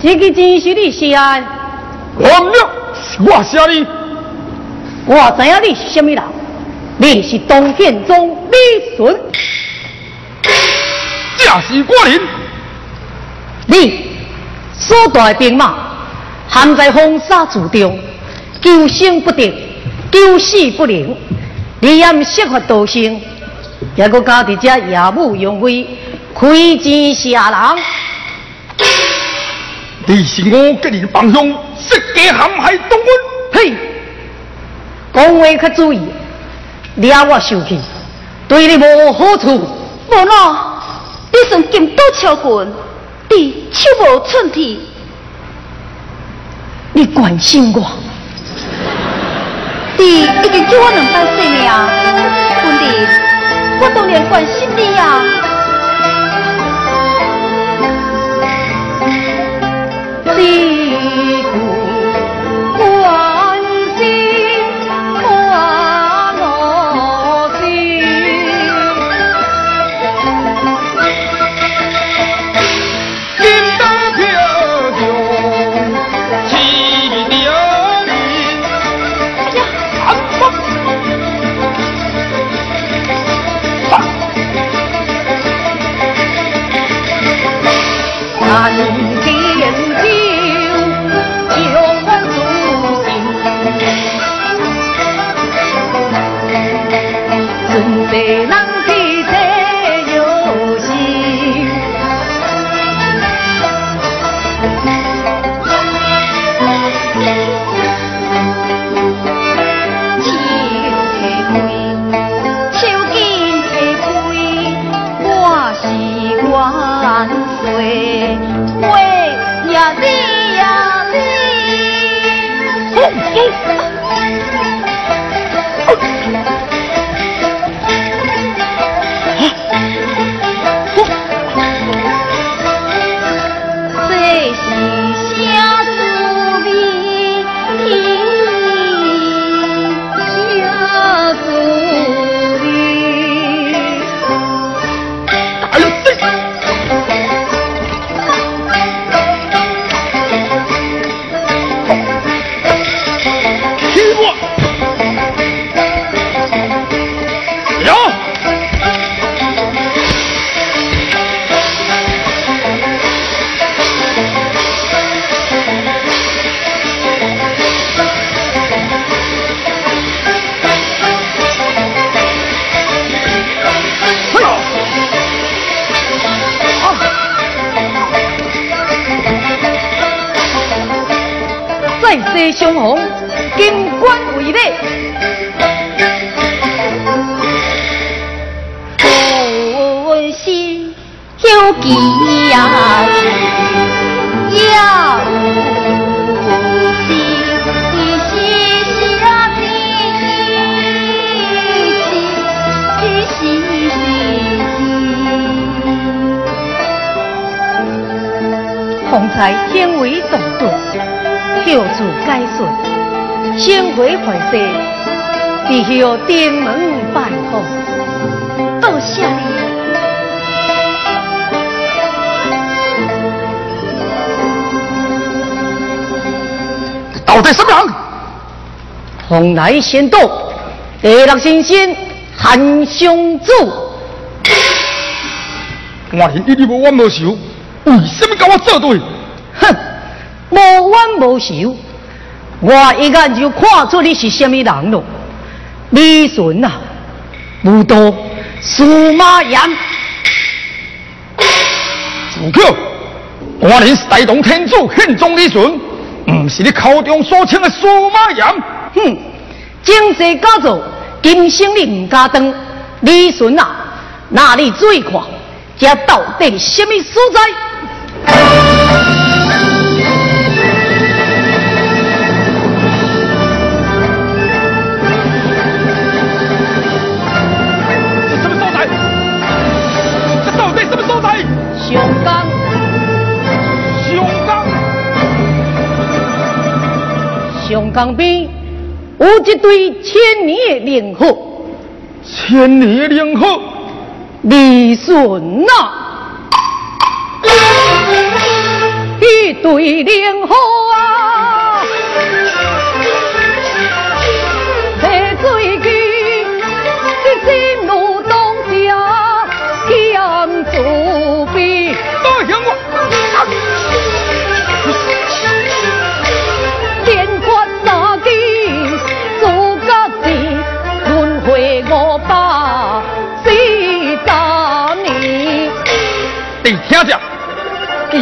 [0.00, 1.36] 这个真是你是啊？
[2.20, 2.70] 完了，
[3.26, 3.84] 我是你。
[5.04, 6.22] 我知影你是什么人？
[6.98, 9.16] 你是东建宗李顺，
[11.56, 12.20] 这是我人。
[13.66, 14.10] 你
[14.74, 15.74] 所带兵马，
[16.48, 17.98] 含在风沙之中，
[18.60, 19.52] 求生不得，
[20.12, 21.16] 求死不能。
[21.80, 23.20] 你也毋适合道生，
[23.96, 25.86] 也搁加伫遮夜武扬威，
[26.38, 27.82] 开钱下人。
[30.08, 33.08] 你是我吉林帮凶，设计陷害东军。
[33.52, 33.74] 嘿，
[35.12, 36.00] 讲话较注意，
[36.96, 37.80] 惹我生气，
[38.46, 39.48] 对你无好处。
[40.08, 40.75] 无咯，
[41.32, 42.68] 你算金刀敲棍，
[43.30, 44.76] 你手无寸铁，
[46.92, 47.84] 你关心我？
[49.98, 51.56] 你已经叫我两摆性命，
[52.62, 52.84] 兄弟
[53.80, 54.78] 我当然关心你
[88.56, 89.16] 呀。
[98.08, 98.55] 相
[216.26, 216.66] 登门
[217.12, 217.62] 拜访。
[218.80, 219.36] 多谢你。
[227.24, 227.94] 到底什么人？
[229.28, 230.18] 蓬莱仙道
[231.02, 231.94] 第六神仙
[232.36, 233.52] 韩湘子。
[236.12, 237.36] 我连你无冤无仇，
[237.84, 239.00] 为什么跟我作对？
[239.58, 239.76] 哼！
[240.50, 241.76] 无冤无仇，
[242.60, 245.02] 我一眼就看出你是什么人咯。
[245.96, 246.72] 李顺啊，
[247.64, 248.14] 不多
[248.60, 248.84] 驷
[249.14, 249.58] 马眼，
[252.34, 252.76] 主客，
[253.60, 255.80] 我连是大同天子献忠李顺，
[256.26, 258.46] 不是你口中所称的驷马眼。
[258.94, 259.18] 哼，
[259.82, 260.82] 今世家族，
[261.22, 262.52] 今生你唔加当。
[263.00, 263.70] 李顺啊，
[264.28, 265.18] 哪里最快？
[265.78, 267.40] 这到底什么所在？
[287.96, 288.46] 江边
[289.18, 291.34] 有一对千年的灵鹤，
[292.22, 293.58] 千年的灵鹤，
[294.42, 295.72] 李顺呐，
[299.18, 300.54] 一对灵鹤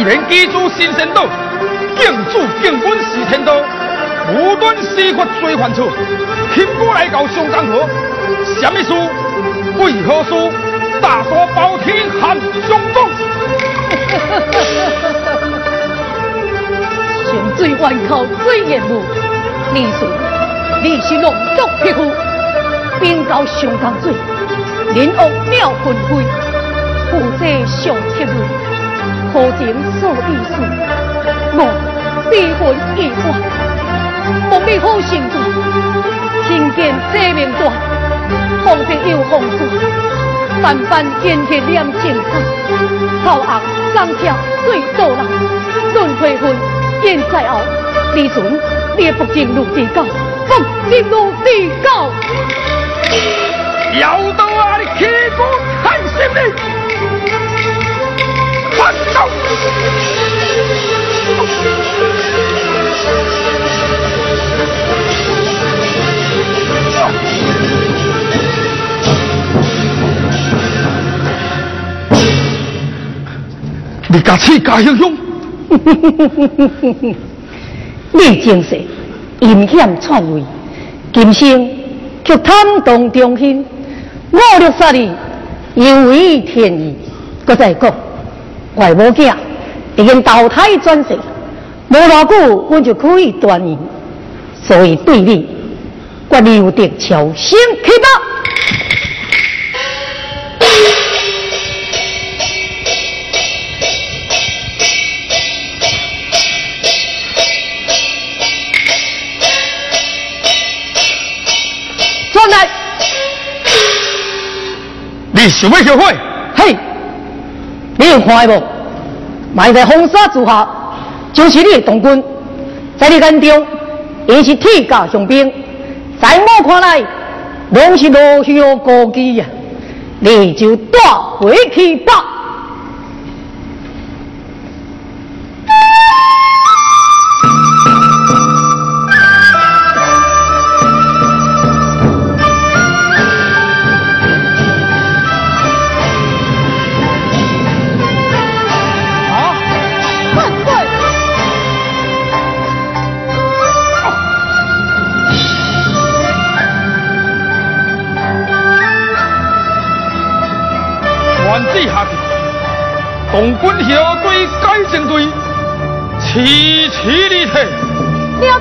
[0.05, 1.25] 既然记住新仙道，
[1.97, 3.55] 敬主敬君是天道，
[4.35, 5.87] 无端司法罪犯错，
[6.53, 7.89] 请过来搞上江河，
[8.59, 8.93] 什么事？
[9.79, 10.51] 为何事？
[11.01, 12.37] 大锁包天喊
[12.67, 13.09] 雄风。
[17.25, 19.01] 上水湾口最严目，
[19.73, 20.07] 李顺，
[20.83, 22.11] 你是龙族匹夫，
[23.01, 24.13] 兵高上江水，
[24.93, 26.23] 人恶妙纷飞，
[27.09, 28.33] 负责上铁路，
[29.35, 29.67] 何情
[29.99, 30.55] 所意事？
[31.57, 31.59] 我
[32.31, 33.35] 悲魂意断，
[34.49, 35.35] 梦里好心主，
[36.47, 37.69] 听见这名段，
[38.63, 39.59] 红笔又红纸。
[40.63, 42.31] 万般坚铁两情长，
[43.25, 43.59] 好악
[43.93, 44.33] 三条
[44.63, 45.19] 水倒人，
[45.93, 46.55] 轮回魂
[47.03, 47.59] 现在后，
[48.13, 48.57] 李准
[48.95, 50.05] 列不进入地窖，
[50.47, 52.09] 不进入地窖，
[53.99, 55.05] 要到啊你气
[55.35, 55.43] 骨
[55.83, 56.39] 太心里，
[58.77, 59.19] 快走！
[74.07, 75.17] 你家气家英雄，
[78.11, 78.79] 你精神
[79.41, 80.43] 阴险篡位，
[81.11, 81.69] 今生
[82.23, 82.55] 却贪
[82.85, 83.65] 动忠心，
[84.31, 85.11] 我力杀你，
[85.75, 86.95] 有违天意。
[87.43, 87.93] 搁再讲，
[88.75, 89.33] 外母囝
[89.95, 91.17] 已经投胎转世，
[91.89, 93.77] 无偌久，我就可以断言，
[94.61, 95.47] 所以对你，
[96.29, 98.07] 我留得超生去吧。
[115.37, 116.15] 你想要后悔？
[116.55, 116.77] 嘿，
[117.97, 118.63] 你有看无？
[119.53, 120.67] 埋在风沙之下，
[121.31, 122.23] 就是你的同军，
[122.97, 123.65] 在你眼中，
[124.27, 125.49] 伊是铁甲雄兵，
[126.21, 127.01] 在我看来，
[127.69, 129.45] 拢是落血孤鸡呀！
[130.19, 130.99] 你就带
[131.39, 132.13] 回去吧。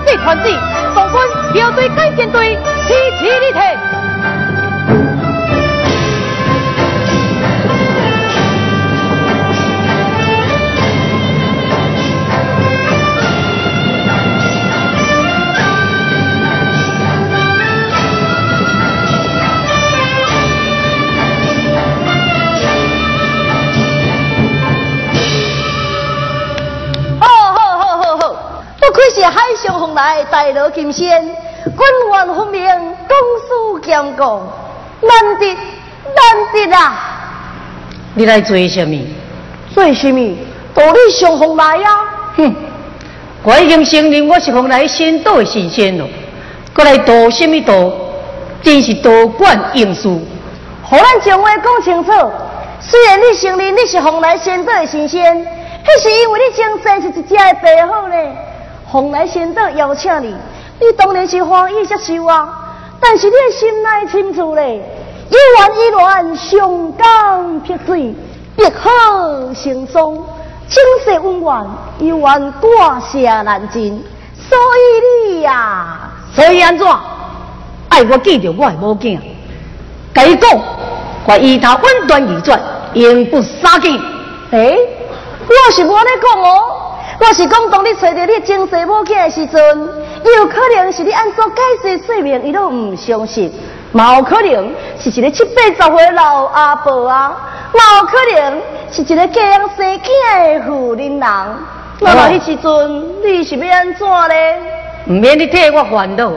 [0.07, 0.49] 这团子，
[0.95, 3.53] 共军校队改正队，齐齐立
[28.95, 29.11] 退。
[29.15, 33.17] 是海上风来，大罗金仙，君王分明，公
[33.47, 34.23] 私兼顾，
[35.03, 36.93] 难得难得啊！
[38.15, 38.97] 你来做什么？
[39.73, 40.37] 做什么？
[40.75, 42.33] 道理上风来啊！
[42.37, 42.55] 哼，
[43.45, 46.09] 我已经承认我是风来仙道的神仙了，
[46.75, 47.93] 过来道什么道？
[48.63, 50.21] 真是多管应数。
[50.83, 52.11] 好，咱将话讲清楚。
[52.81, 55.37] 虽然你承认你是风来仙道的神仙，
[55.85, 58.15] 迄是因为你前世是一只的白虎呢。
[58.95, 60.33] 蓬莱仙岛邀请你，
[60.79, 62.49] 你当然是欢喜接受啊。
[63.01, 64.81] 但是你的心内清楚嘞，
[65.29, 68.15] 一弯一乱，上江撇水，
[68.57, 70.25] 碧好成松，
[70.69, 71.67] 景色温婉，
[71.99, 74.01] 又愿挂下难尽。
[74.39, 75.99] 所以你呀，
[76.33, 76.87] 所以安怎？
[77.89, 79.19] 爱我记着我的母囝，
[80.13, 80.49] 该讲，
[81.27, 82.61] 我依他温断而转，
[82.93, 84.01] 永不杀机。
[84.53, 84.79] 诶，
[85.49, 86.84] 我是无咧讲哦。
[87.21, 89.79] 我是讲，当你找到你精神某囝的时阵，
[90.37, 93.49] 有可能是你按怎解释说明，伊都唔相信；，
[93.95, 97.37] 冇可能是一个七八十岁老阿婆啊，
[97.73, 98.61] 冇可能
[98.91, 101.21] 是一个家养生囝的富人人。
[102.01, 104.35] 那么迄时阵，你是要安怎呢？
[105.07, 106.33] 唔免你替我烦恼，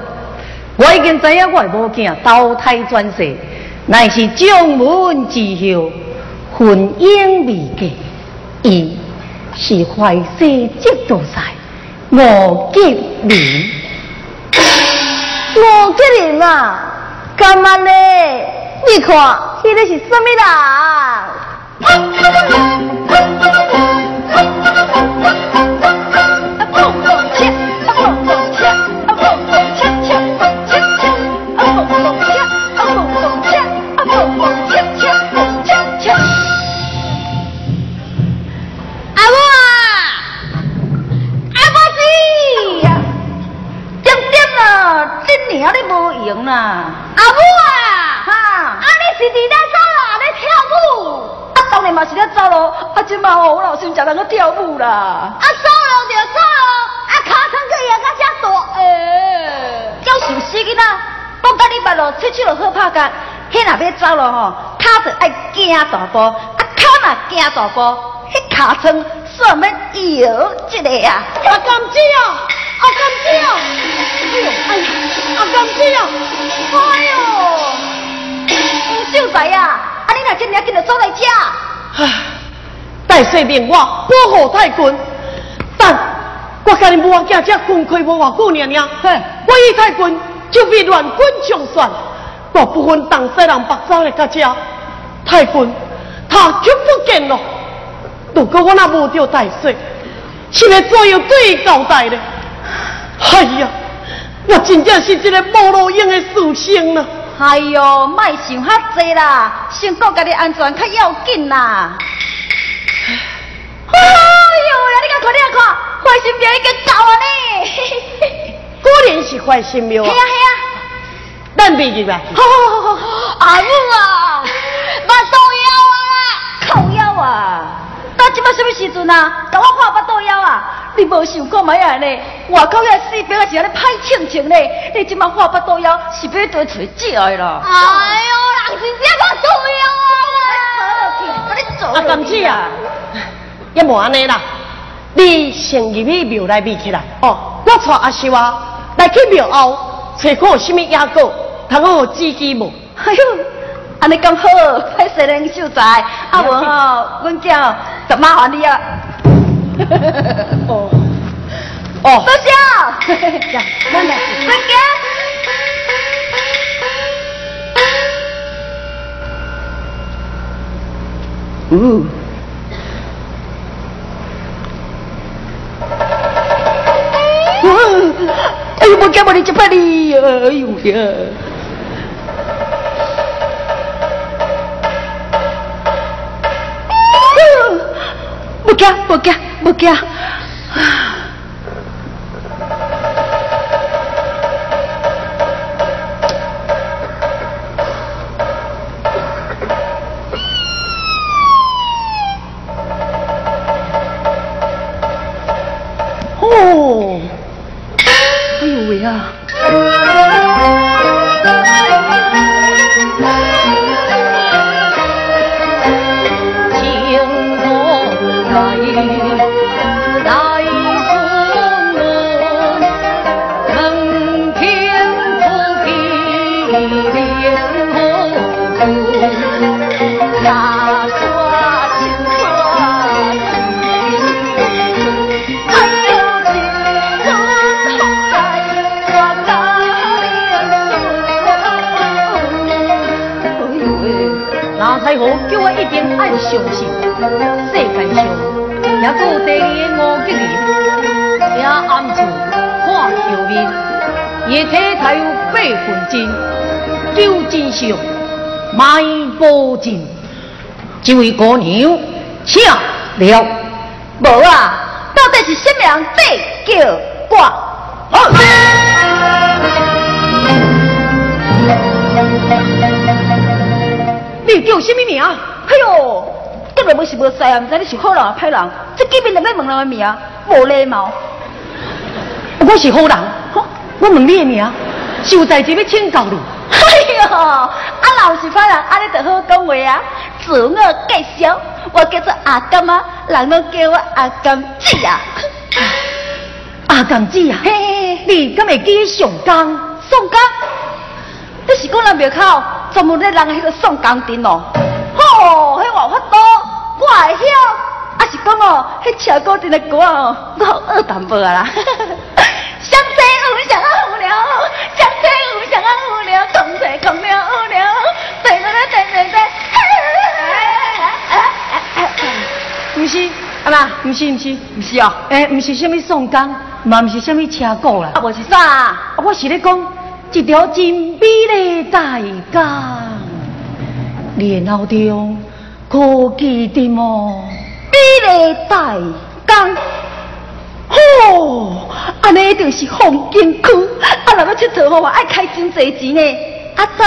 [0.77, 3.35] 我已经知影我的某囝投胎转世，
[3.87, 5.39] 乃是将门之
[5.75, 5.89] 后，
[6.55, 7.95] 婚姻未嫁，
[8.61, 8.97] 伊。
[9.57, 10.45] 是坏事
[10.79, 11.41] 接多赛，
[12.09, 12.79] 我给
[13.23, 13.71] 你，
[15.55, 16.79] 我给你嘛，
[17.35, 17.91] 干嘛呢？
[18.87, 19.15] 你看，
[19.63, 20.27] 迄个是什么
[46.47, 46.85] 啦。
[47.17, 48.31] 阿母啊，哈，
[48.81, 50.17] 啊你是伫咧走啊？
[50.17, 51.29] 咧跳舞？
[51.53, 54.87] 啊当然嘛是咧走咯，啊即嘛吼我老先食人去跳舞啦。
[54.87, 56.71] 啊走路就走路，
[57.11, 59.93] 啊脚床可以啊遮大诶。
[60.03, 60.81] 叫想死囡仔，
[61.43, 63.11] 讲甲你捌咯，出去就好拍架。
[63.51, 66.33] 迄若要走咯吼，脚就爱惊大步，啊
[66.75, 67.81] 脚若惊大步，
[68.31, 71.23] 迄尻川算要摇一个啊。
[71.45, 72.19] 阿甘子啊，
[72.79, 73.47] 阿甘子啊，
[74.21, 74.87] 哎呦，哎呀，
[75.37, 75.97] 阿甘子啊，
[76.73, 76.75] 哎
[77.05, 77.11] 呦，
[78.91, 79.57] 吴秀才啊，
[80.05, 81.17] 啊你若真领紧就走来遮。
[81.97, 82.01] 唉，
[83.07, 84.95] 大细命我保护太君，
[85.77, 85.97] 但
[86.65, 90.19] 我甲你母仔才分开无偌久尔尔，嘿我与太君
[90.51, 91.17] 就被乱军
[91.47, 91.89] 枪算，
[92.53, 94.55] 大部分东西人北走来到遮，
[95.25, 95.73] 太君
[96.29, 97.39] 他却不见了。
[98.35, 99.75] 如果我那无着大细，
[100.51, 102.17] 是要怎样对伊交代呢？
[103.19, 103.67] 哎呀，
[104.47, 107.05] 我真正是一个无路用的事情呢。
[107.39, 111.97] 哎呦，莫想遐济啦，先顾家己安全较要紧啦。
[113.89, 115.59] 哎呦呀，你看看，你看看，
[116.03, 117.25] 坏心病已经到啊呢。
[118.81, 120.11] 果然是坏心庙啊系！
[120.11, 120.49] 啊系啊，
[121.57, 122.21] 咱别入来。
[122.35, 123.05] 好好好好好，
[123.39, 124.43] 阿母啊，
[125.07, 126.19] 巴肚枵啊啦！
[126.67, 127.56] 靠腰啊！
[128.17, 129.47] 到即摆什么时阵啊？
[129.51, 130.63] 甲我看巴肚枵啊！
[130.95, 132.05] 你无想过买啊呢？
[132.49, 134.55] 外口遐四边啊是安尼歹清清呢，
[134.95, 137.61] 你即摆看巴肚枵是要倒找食的啦。
[137.63, 137.69] 哎
[138.27, 138.31] 呦，
[138.63, 139.87] 人是这巴肚枵啊
[141.47, 141.55] 啦！
[141.55, 142.69] 你走啊，甘子啊，
[143.73, 144.41] 也无安尼啦。
[145.13, 147.37] 你先入去庙内面起来哦。
[147.65, 148.57] 我带阿秀啊
[148.97, 149.77] 来去庙后，
[150.17, 151.31] 找看有什么野果，
[151.69, 152.71] 通好指记无？
[153.05, 153.19] 哎呦，
[153.99, 154.47] 安尼咁好，
[154.97, 156.63] 歹势人秀才，啊无吼，
[157.23, 157.75] 阮囝
[158.09, 158.79] 就麻烦你啊。
[160.67, 160.89] 哦
[162.03, 162.49] 哦多，谢。
[163.53, 163.61] 呀，
[163.91, 164.15] 咱来。
[164.47, 164.69] 再见。
[171.69, 172.05] 嗯。
[178.79, 180.13] 哎呦，我干嘛你这把你？
[180.13, 180.19] 哎
[180.51, 180.95] 呦呀！
[188.77, 189.33] 不惊，不惊，
[189.63, 189.91] 不惊。
[261.07, 261.97] 这位姑娘，
[262.43, 262.77] 请了。
[263.17, 264.77] 无啊，
[265.15, 266.21] 到底是什么人在
[266.65, 266.85] 叫
[267.29, 267.33] 我？
[274.45, 275.23] 你叫什么名？
[275.23, 276.25] 哎呦，
[276.75, 280.05] 根本不是无知啊，唔知你是好人啊歹人，这见面就要问人的名，
[280.49, 281.09] 无礼貌。
[282.59, 283.17] 我是好人，
[283.53, 283.65] 我
[284.01, 284.69] 问你的名，
[285.23, 286.37] 就在这要请教你。
[286.69, 286.77] 哎
[287.29, 287.69] 呦，啊
[288.19, 290.03] 老是歹人，安尼就好讲话啊。
[290.47, 290.69] 自我
[291.09, 291.59] 介绍，
[291.91, 295.19] 我叫做阿甘啊，人都叫我阿甘姐啊。
[296.87, 299.79] 阿甘姐啊，嘿嘿嘿，你敢会记上工？
[300.09, 300.39] 宋江，
[301.67, 302.63] 你是讲咱庙口
[302.93, 304.63] 专门咧人迄个宋钢钉哦？
[305.17, 306.39] 吼，迄话法多，
[306.97, 307.43] 我会晓。
[308.17, 311.69] 啊是讲哦，迄车歌镇的歌哦，我有学淡薄啊啦。
[312.79, 314.29] 相车有相啊无聊，
[314.95, 317.27] 相车有相啊无聊，空车空了
[322.97, 323.29] 不是，
[323.63, 326.49] 啊啦，不是不是，不是哦，诶、不是什么宋江，
[326.83, 328.59] 嘛不是什么车鼓啦啊，无是啥？
[328.59, 329.79] 啊我是咧讲
[330.31, 330.83] 一条真
[331.19, 332.19] 美丽大
[332.51, 332.63] 江，
[334.65, 335.37] 然后中
[335.87, 337.47] 可记得么？
[337.91, 338.95] 美丽大
[339.45, 339.69] 江。
[340.89, 343.71] 哦，啊安尼一定是风景区。
[344.25, 346.37] 啊，若要佚佗吼，爱开真济钱呢。
[346.75, 347.05] 啊，早，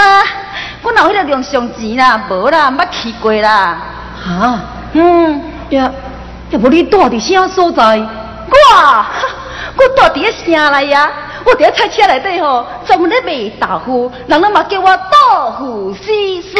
[0.83, 2.23] 我哪有迄个量上钱啦？
[2.29, 3.77] 无啦，毋捌去过啦。
[4.25, 4.63] 啊，
[4.93, 5.41] 嗯，
[5.71, 5.91] 也
[6.51, 7.83] 也无你住伫啥所在？
[7.97, 9.05] 我，
[9.77, 11.09] 我住伫个城内呀。
[11.43, 16.03] 我伫个菜车内底吼，专门咧卖豆腐，人人嘛叫我豆腐师
[16.43, 16.59] 叔。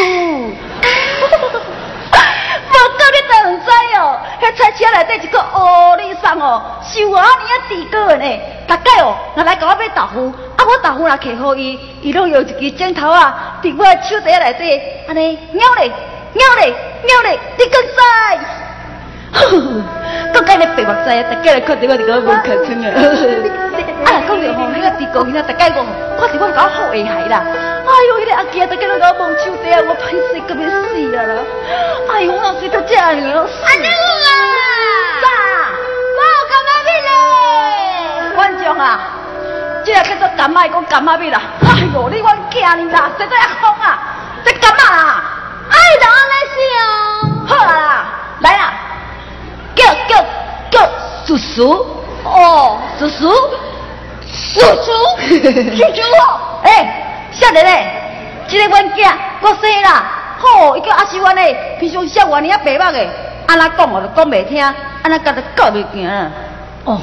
[2.74, 3.70] 无够你都唔知
[4.00, 15.92] 哦，迄菜车内底一个乌里桑哦，收啊尼啊地个呢，大概哦，若来甲我买豆腐，啊我豆腐若客好伊，伊拢用一支剪头啊，伫我手底内底，安尼咬咧，
[16.34, 16.74] 咬咧，
[17.08, 17.92] 咬咧，你更知？
[19.34, 19.40] 呵，
[20.46, 22.88] 讲你白目仔，大家来看到我伫个门口村啊！
[24.06, 25.86] 啊，讲着吼，迄个地沟仔，大家讲，
[26.20, 27.44] 看着我搞好下海啦！
[27.46, 31.34] 哎呦，迄个阿杰，大家都搞蒙手底啊，我歹死，根本死啊啦！
[32.12, 33.12] 哎呦，我哪睡到这样啊？
[33.12, 33.16] 阿
[33.80, 34.30] 娘啊！
[35.22, 35.28] 啥？
[36.18, 38.36] 我干嘛咪咧？
[38.36, 39.00] 观众啊，
[39.86, 41.42] 这个叫做干妈讲干妈咪啦！
[41.64, 43.98] 哎呦，你我惊你啦，谁在遐疯啊？
[44.44, 45.24] 这干嘛啦？
[45.70, 46.34] 哎，就安尼
[47.48, 48.06] 好啦，
[48.42, 48.74] 来啦！
[49.76, 50.26] 叫叫
[50.70, 50.90] 叫
[51.26, 51.86] 叔叔
[52.24, 54.92] 哦，叔叔，叔叔，
[55.76, 57.88] 叔叔哦，哎，少年嘞，
[58.48, 59.12] 这个阮囝
[59.42, 60.04] 我生啦，
[60.40, 63.00] 吼，伊叫阿秀安尼，平常少我尼啊白目的，
[63.48, 66.32] 安那讲我就讲袂听，安那甲他教袂行。
[66.86, 67.00] 哦，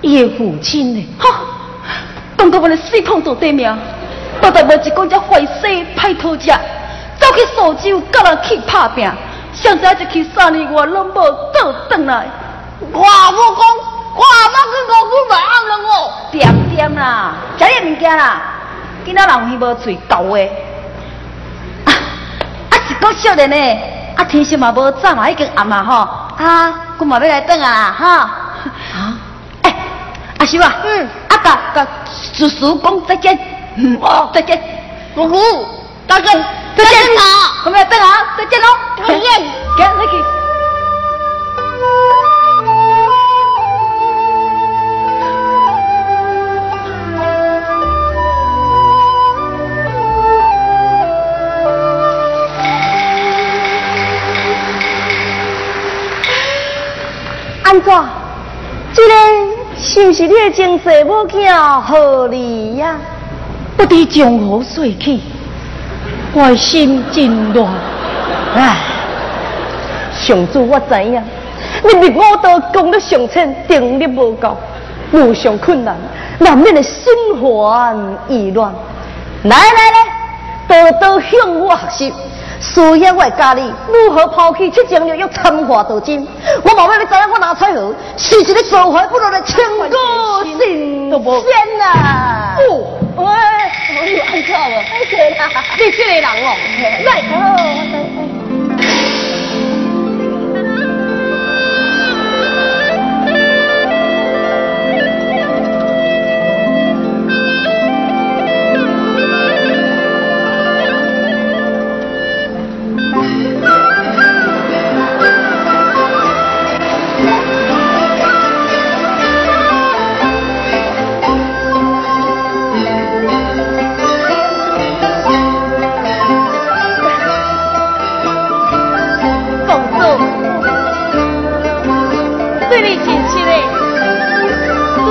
[0.00, 1.08] 伊的父亲呢？
[1.18, 1.28] 哈，
[2.38, 3.72] 讲到我的死痛做对命，
[4.42, 5.66] 我都无一讲只坏死
[5.96, 6.50] 歹讨食，
[7.18, 9.10] 走去苏州甲人去拍拼。
[9.62, 12.26] 想在一去三年，我拢无倒转来。
[12.80, 13.62] 我无讲，
[14.16, 16.30] 我阿妈去五姑买暗了我。
[16.32, 18.40] 点点啦，食啲物件啦，
[19.04, 20.50] 今仔人有耳无嘴搞诶。
[21.84, 21.92] 啊，
[22.70, 23.80] 啊一个少年呢，
[24.16, 25.94] 啊天色嘛无早嘛已经暗啊吼，
[26.44, 28.08] 啊，我嘛要来转啊哈。
[28.94, 29.14] 啊，
[29.62, 29.76] 哎，
[30.38, 31.86] 阿叔啊，嗯，啊甲甲
[32.32, 33.38] 叔叔讲再见，
[33.76, 34.58] 嗯，哦，再见，
[35.14, 35.36] 姑姑，
[36.08, 36.44] 再见。
[36.76, 37.62] 再见啊！
[37.66, 38.34] 我们要等啊！
[38.36, 38.66] 再见喽！
[39.06, 39.22] 再见，
[39.76, 40.12] 给回去。
[57.64, 57.92] 安怎？
[58.92, 59.14] 这个
[59.78, 62.96] 是不是你的前世母囝何丽呀？
[63.76, 65.22] 不知从何说起。
[66.32, 67.68] 我心真乱，
[68.54, 68.76] 唉，
[70.12, 71.20] 上主我知影，
[71.82, 74.56] 你入我道功德上亲，定力无够，
[75.12, 75.96] 无上困难，
[76.38, 77.98] 难免的心烦
[78.28, 78.72] 意乱。
[79.42, 82.14] 来来来，多多向我学习，
[82.60, 86.28] 需要我教你如何抛弃七情六欲，参花斗金。
[86.62, 89.90] 我冇要你知影我哪彩河，是一个做怀不落的千古神
[91.40, 92.56] 仙呐！
[93.16, 93.24] 喂，
[93.96, 94.72] 我有安错无？
[94.92, 96.46] 你这个人哦，
[97.06, 97.08] 来，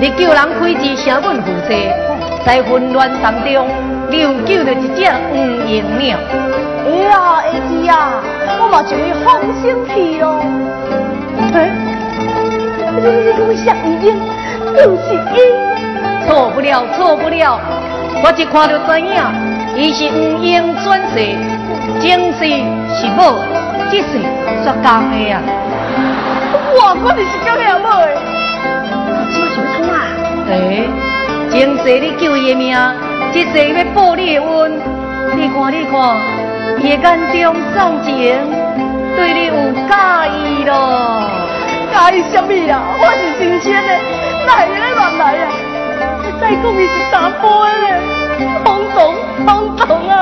[0.00, 1.74] 你叫人开支成本负责，
[2.44, 3.68] 在混乱当中，
[4.10, 6.18] 你又救了一只黄莺鸟。
[6.86, 8.22] 哎呀，会记啊！
[8.60, 10.24] 我嘛就会放心去哦。
[11.52, 11.56] 哎，
[12.94, 15.36] 你你就是伊。
[16.26, 17.60] 错不了，错不了！
[18.22, 19.14] 我一看就知影，
[19.76, 21.14] 伊是黄莺转世，
[22.00, 22.44] 前世
[22.96, 23.38] 是某，
[23.90, 24.18] 这世
[24.64, 25.40] 煞公的啊！
[26.76, 27.86] 哇，我就是讲遐某
[30.46, 30.62] 创啊？
[30.70, 30.88] 诶，
[31.50, 32.76] 前世你救伊的命，
[33.32, 34.72] 这世要报你的恩。
[35.36, 35.94] 你看，你看，
[36.80, 38.12] 伊的眼中送情，
[39.16, 39.92] 对你有介
[40.38, 40.70] 意咯？
[41.92, 42.74] 介意什么啊？
[42.98, 43.90] 我是新鲜的，
[44.46, 45.44] 哪会来乱来啊？
[46.40, 47.84] 再讲伊是查甫的咧，
[48.64, 48.96] 轰动
[49.46, 50.14] 轰动啊！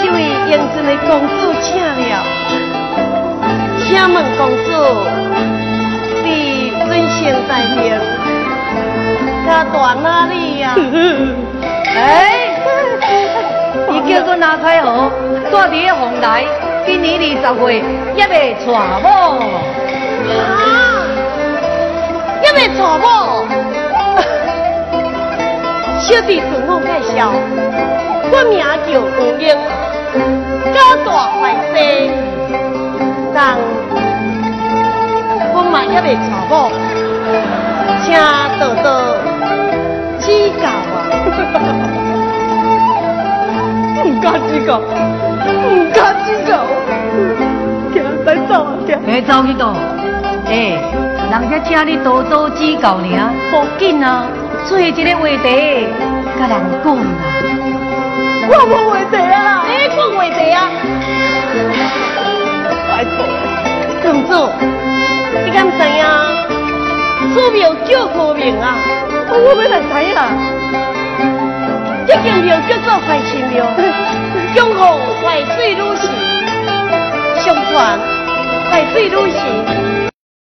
[0.00, 0.16] 这位
[0.48, 1.84] 英俊的公主请了，
[3.80, 4.70] 请问公主
[6.24, 6.28] 是
[6.86, 7.92] 尊姓大名？
[9.46, 10.74] 家住哪里呀？
[11.96, 12.00] 哎，
[13.92, 15.10] 你叫我拿开河，
[15.50, 16.44] 住伫个红台，
[16.86, 17.24] 今年二
[17.54, 17.84] 十岁，
[18.16, 19.08] 也未娶某。
[20.30, 20.32] 啊，
[22.42, 23.04] 也未娶某。
[26.00, 27.30] 小弟自我介绍，
[28.32, 28.52] 我名
[28.86, 29.44] 叫吴英，
[30.72, 31.06] 家大
[31.38, 31.42] 怀
[31.74, 31.76] 西，
[33.34, 33.60] 但我
[35.74, 36.70] 嘛也未娶某，
[38.04, 38.14] 请
[38.60, 38.86] 多多
[40.20, 40.30] 指
[40.62, 41.02] 教啊！
[44.04, 46.62] 唔敢指教，唔敢指教，
[47.92, 47.94] 行，
[48.24, 48.88] 再走啊，行。
[49.04, 49.74] 你走去倒？
[50.46, 50.78] 哎，
[51.32, 54.26] 人家请你多多指教你啊，无紧啊，
[54.66, 55.88] 做一个话题，
[56.38, 57.02] 甲人讲啦。
[58.46, 60.70] 我无话题啊，你讲话题啊？
[62.88, 63.26] 拜托，
[64.04, 64.30] 公主，
[65.44, 66.02] 你敢知影？
[67.32, 68.76] 此庙叫何名啊？
[69.30, 70.14] 我要来知影。
[72.06, 73.64] 这间庙叫做怀神庙，
[74.54, 74.80] 恭奉
[75.22, 76.02] 怀水女士。
[77.40, 77.98] 相传
[78.70, 80.03] 怀水女士